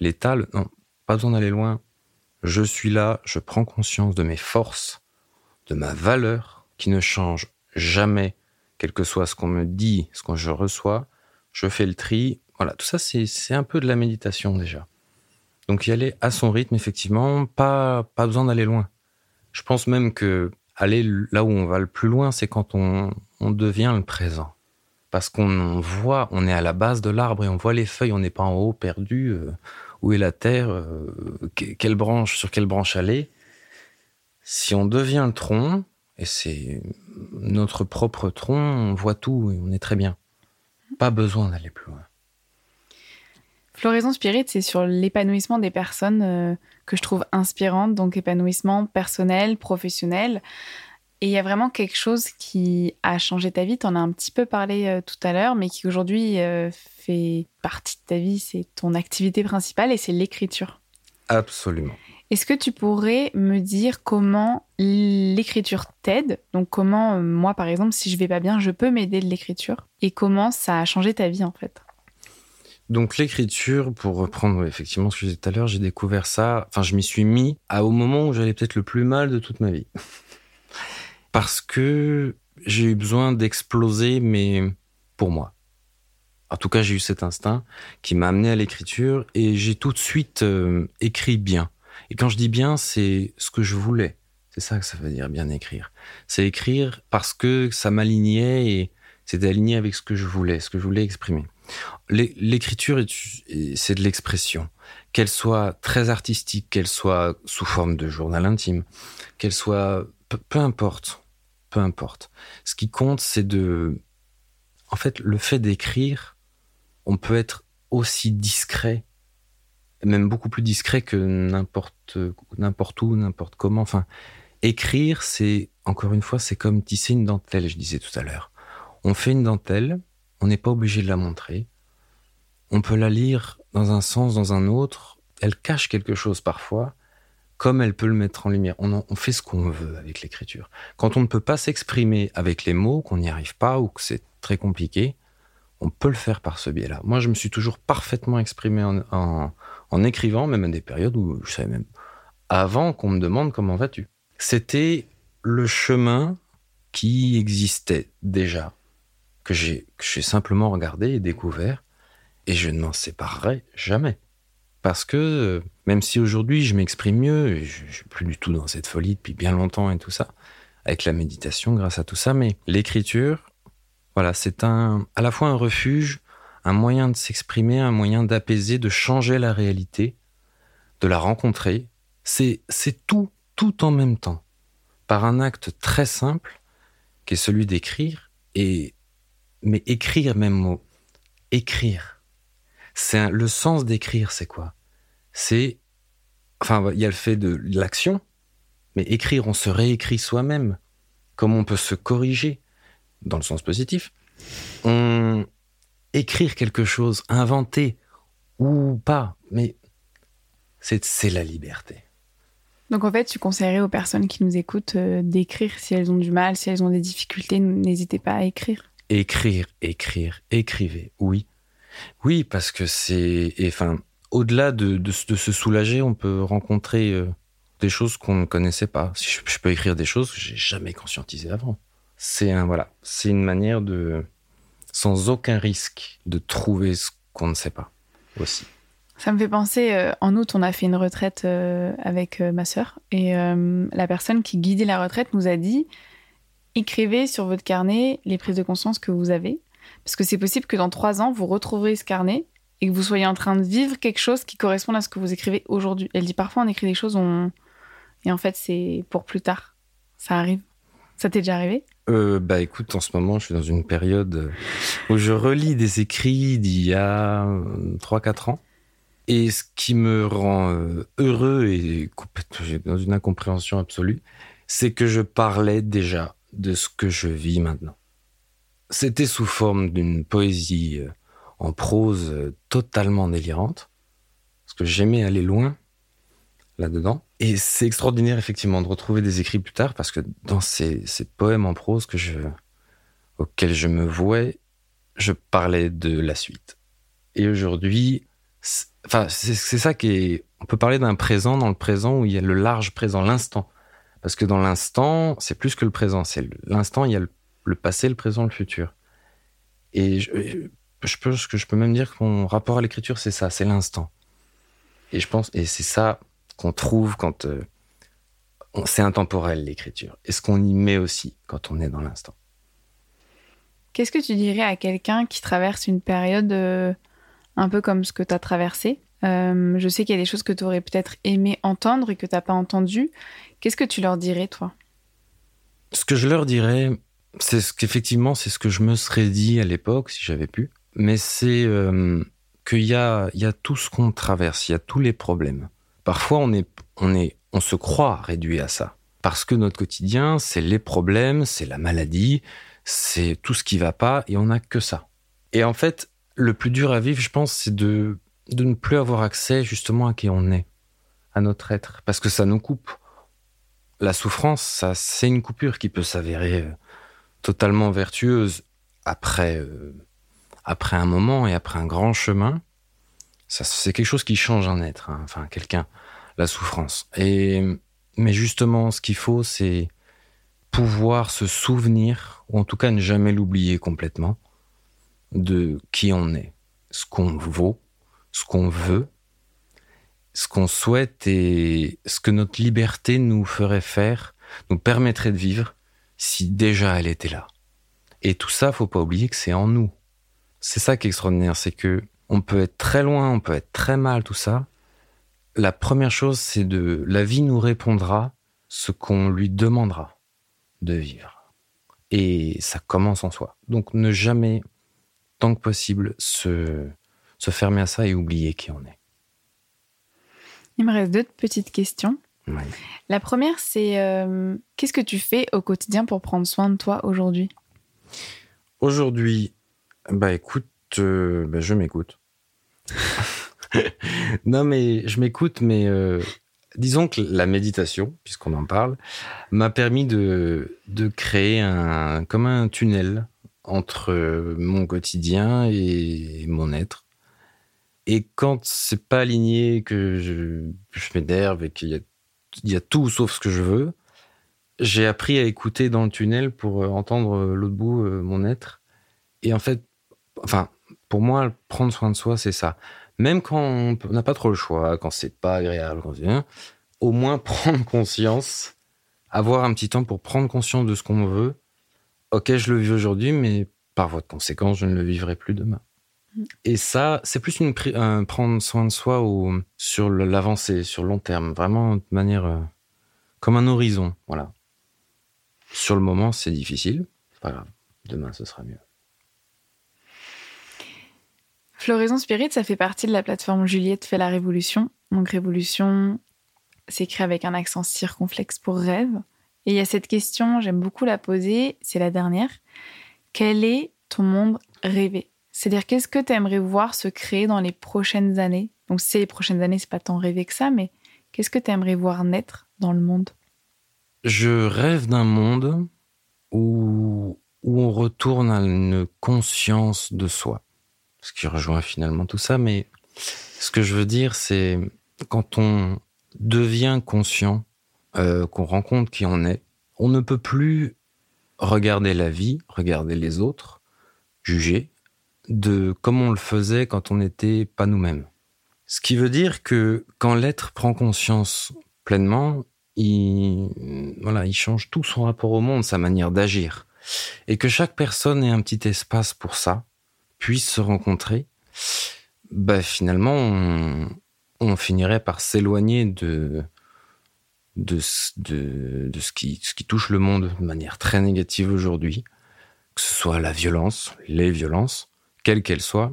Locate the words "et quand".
92.10-92.28, 448.06-448.64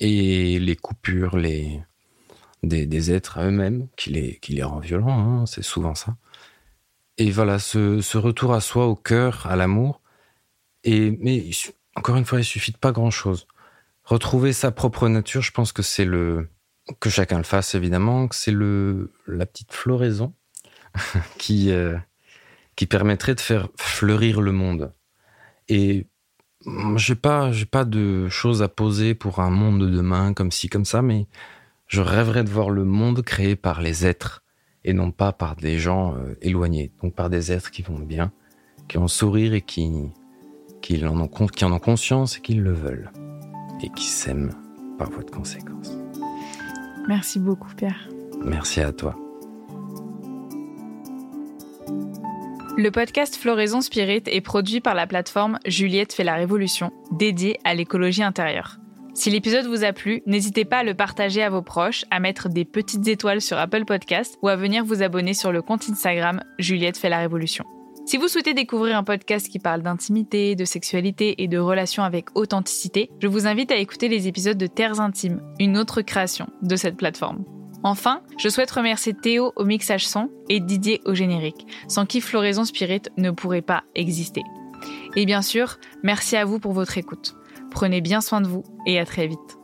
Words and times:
et 0.00 0.58
les 0.58 0.76
coupures 0.76 1.36
les, 1.36 1.82
des, 2.62 2.86
des 2.86 3.12
êtres 3.12 3.38
à 3.38 3.46
eux-mêmes 3.46 3.88
qui 3.96 4.10
les, 4.10 4.38
qui 4.38 4.52
les 4.54 4.62
rend 4.62 4.80
violents, 4.80 5.42
hein, 5.42 5.46
c'est 5.46 5.62
souvent 5.62 5.94
ça. 5.94 6.16
Et 7.18 7.30
voilà, 7.30 7.58
ce, 7.58 8.00
ce, 8.00 8.18
retour 8.18 8.54
à 8.54 8.60
soi, 8.60 8.86
au 8.86 8.96
cœur, 8.96 9.46
à 9.46 9.56
l'amour. 9.56 10.00
Et 10.84 11.18
mais 11.20 11.50
encore 11.96 12.16
une 12.16 12.24
fois, 12.24 12.40
il 12.40 12.44
suffit 12.44 12.72
de 12.72 12.78
pas 12.78 12.92
grand-chose. 12.92 13.46
Retrouver 14.04 14.52
sa 14.52 14.72
propre 14.72 15.08
nature, 15.08 15.42
je 15.42 15.52
pense 15.52 15.72
que 15.72 15.82
c'est 15.82 16.04
le 16.04 16.48
que 17.00 17.10
chacun 17.10 17.38
le 17.38 17.44
fasse 17.44 17.74
évidemment, 17.74 18.28
que 18.28 18.34
c'est 18.34 18.50
le 18.52 19.12
la 19.26 19.46
petite 19.46 19.72
floraison 19.72 20.34
qui 21.38 21.70
euh, 21.70 21.98
qui 22.76 22.86
permettrait 22.86 23.34
de 23.34 23.40
faire 23.40 23.68
fleurir 23.76 24.40
le 24.40 24.52
monde. 24.52 24.94
Et 25.68 26.06
j'ai 26.96 27.14
pas 27.14 27.52
j'ai 27.52 27.66
pas 27.66 27.84
de 27.84 28.28
choses 28.28 28.62
à 28.62 28.68
poser 28.68 29.14
pour 29.14 29.40
un 29.40 29.50
monde 29.50 29.80
de 29.80 29.88
demain 29.88 30.34
comme 30.34 30.50
ci 30.50 30.68
comme 30.68 30.84
ça, 30.84 31.02
mais 31.02 31.26
je 31.86 32.00
rêverais 32.00 32.44
de 32.44 32.50
voir 32.50 32.70
le 32.70 32.84
monde 32.84 33.22
créé 33.22 33.56
par 33.56 33.80
les 33.80 34.06
êtres 34.06 34.42
et 34.84 34.92
non 34.92 35.10
pas 35.10 35.32
par 35.32 35.56
des 35.56 35.78
gens 35.78 36.14
euh, 36.14 36.34
éloignés, 36.42 36.92
donc 37.02 37.14
par 37.14 37.30
des 37.30 37.52
êtres 37.52 37.70
qui 37.70 37.82
vont 37.82 37.98
bien, 37.98 38.32
qui 38.88 38.98
ont 38.98 39.08
sourire 39.08 39.54
et 39.54 39.62
qui 39.62 39.90
qui 40.82 41.04
en 41.04 41.20
ont 41.20 41.28
qui 41.28 41.64
en 41.64 41.72
ont 41.72 41.78
conscience 41.78 42.38
et 42.38 42.40
qui 42.40 42.54
le 42.54 42.72
veulent 42.72 43.10
et 43.82 43.90
qui 43.90 44.04
s'aiment 44.04 44.52
par 44.98 45.10
voie 45.10 45.22
de 45.22 45.30
conséquence. 45.30 45.96
Merci 47.08 47.38
beaucoup 47.38 47.74
Pierre. 47.74 48.08
Merci 48.44 48.80
à 48.80 48.92
toi. 48.92 49.16
Le 52.82 52.90
podcast 52.90 53.36
Floraison 53.36 53.82
Spirit 53.82 54.22
est 54.24 54.40
produit 54.40 54.80
par 54.80 54.94
la 54.94 55.06
plateforme 55.06 55.58
Juliette 55.66 56.14
fait 56.14 56.24
la 56.24 56.36
révolution, 56.36 56.90
dédiée 57.12 57.58
à 57.62 57.74
l'écologie 57.74 58.22
intérieure. 58.22 58.78
Si 59.12 59.28
l'épisode 59.28 59.66
vous 59.66 59.84
a 59.84 59.92
plu, 59.92 60.22
n'hésitez 60.24 60.64
pas 60.64 60.78
à 60.78 60.82
le 60.82 60.94
partager 60.94 61.42
à 61.42 61.50
vos 61.50 61.60
proches, 61.60 62.06
à 62.10 62.20
mettre 62.20 62.48
des 62.48 62.64
petites 62.64 63.06
étoiles 63.06 63.42
sur 63.42 63.58
Apple 63.58 63.84
Podcast 63.84 64.38
ou 64.40 64.48
à 64.48 64.56
venir 64.56 64.82
vous 64.82 65.02
abonner 65.02 65.34
sur 65.34 65.52
le 65.52 65.60
compte 65.60 65.90
Instagram 65.90 66.42
Juliette 66.58 66.96
fait 66.96 67.10
la 67.10 67.18
révolution. 67.18 67.66
Si 68.06 68.16
vous 68.16 68.28
souhaitez 68.28 68.54
découvrir 68.54 68.96
un 68.96 69.04
podcast 69.04 69.50
qui 69.50 69.58
parle 69.58 69.82
d'intimité, 69.82 70.56
de 70.56 70.64
sexualité 70.64 71.42
et 71.42 71.48
de 71.48 71.58
relations 71.58 72.02
avec 72.02 72.28
authenticité, 72.34 73.10
je 73.20 73.28
vous 73.28 73.46
invite 73.46 73.72
à 73.72 73.76
écouter 73.76 74.08
les 74.08 74.26
épisodes 74.26 74.56
de 74.56 74.66
Terres 74.66 75.00
Intimes, 75.00 75.42
une 75.58 75.76
autre 75.76 76.00
création 76.00 76.48
de 76.62 76.76
cette 76.76 76.96
plateforme. 76.96 77.44
Enfin, 77.82 78.22
je 78.38 78.48
souhaite 78.48 78.70
remercier 78.70 79.14
Théo 79.14 79.52
au 79.56 79.64
mixage 79.64 80.06
son 80.06 80.30
et 80.48 80.60
Didier 80.60 81.00
au 81.06 81.14
générique, 81.14 81.66
sans 81.88 82.06
qui 82.06 82.20
Floraison 82.20 82.64
Spirit 82.64 83.02
ne 83.16 83.30
pourrait 83.30 83.62
pas 83.62 83.84
exister. 83.94 84.42
Et 85.16 85.26
bien 85.26 85.42
sûr, 85.42 85.78
merci 86.02 86.36
à 86.36 86.44
vous 86.44 86.58
pour 86.58 86.72
votre 86.72 86.98
écoute. 86.98 87.34
Prenez 87.70 88.00
bien 88.00 88.20
soin 88.20 88.40
de 88.40 88.48
vous 88.48 88.64
et 88.86 88.98
à 88.98 89.06
très 89.06 89.26
vite. 89.26 89.59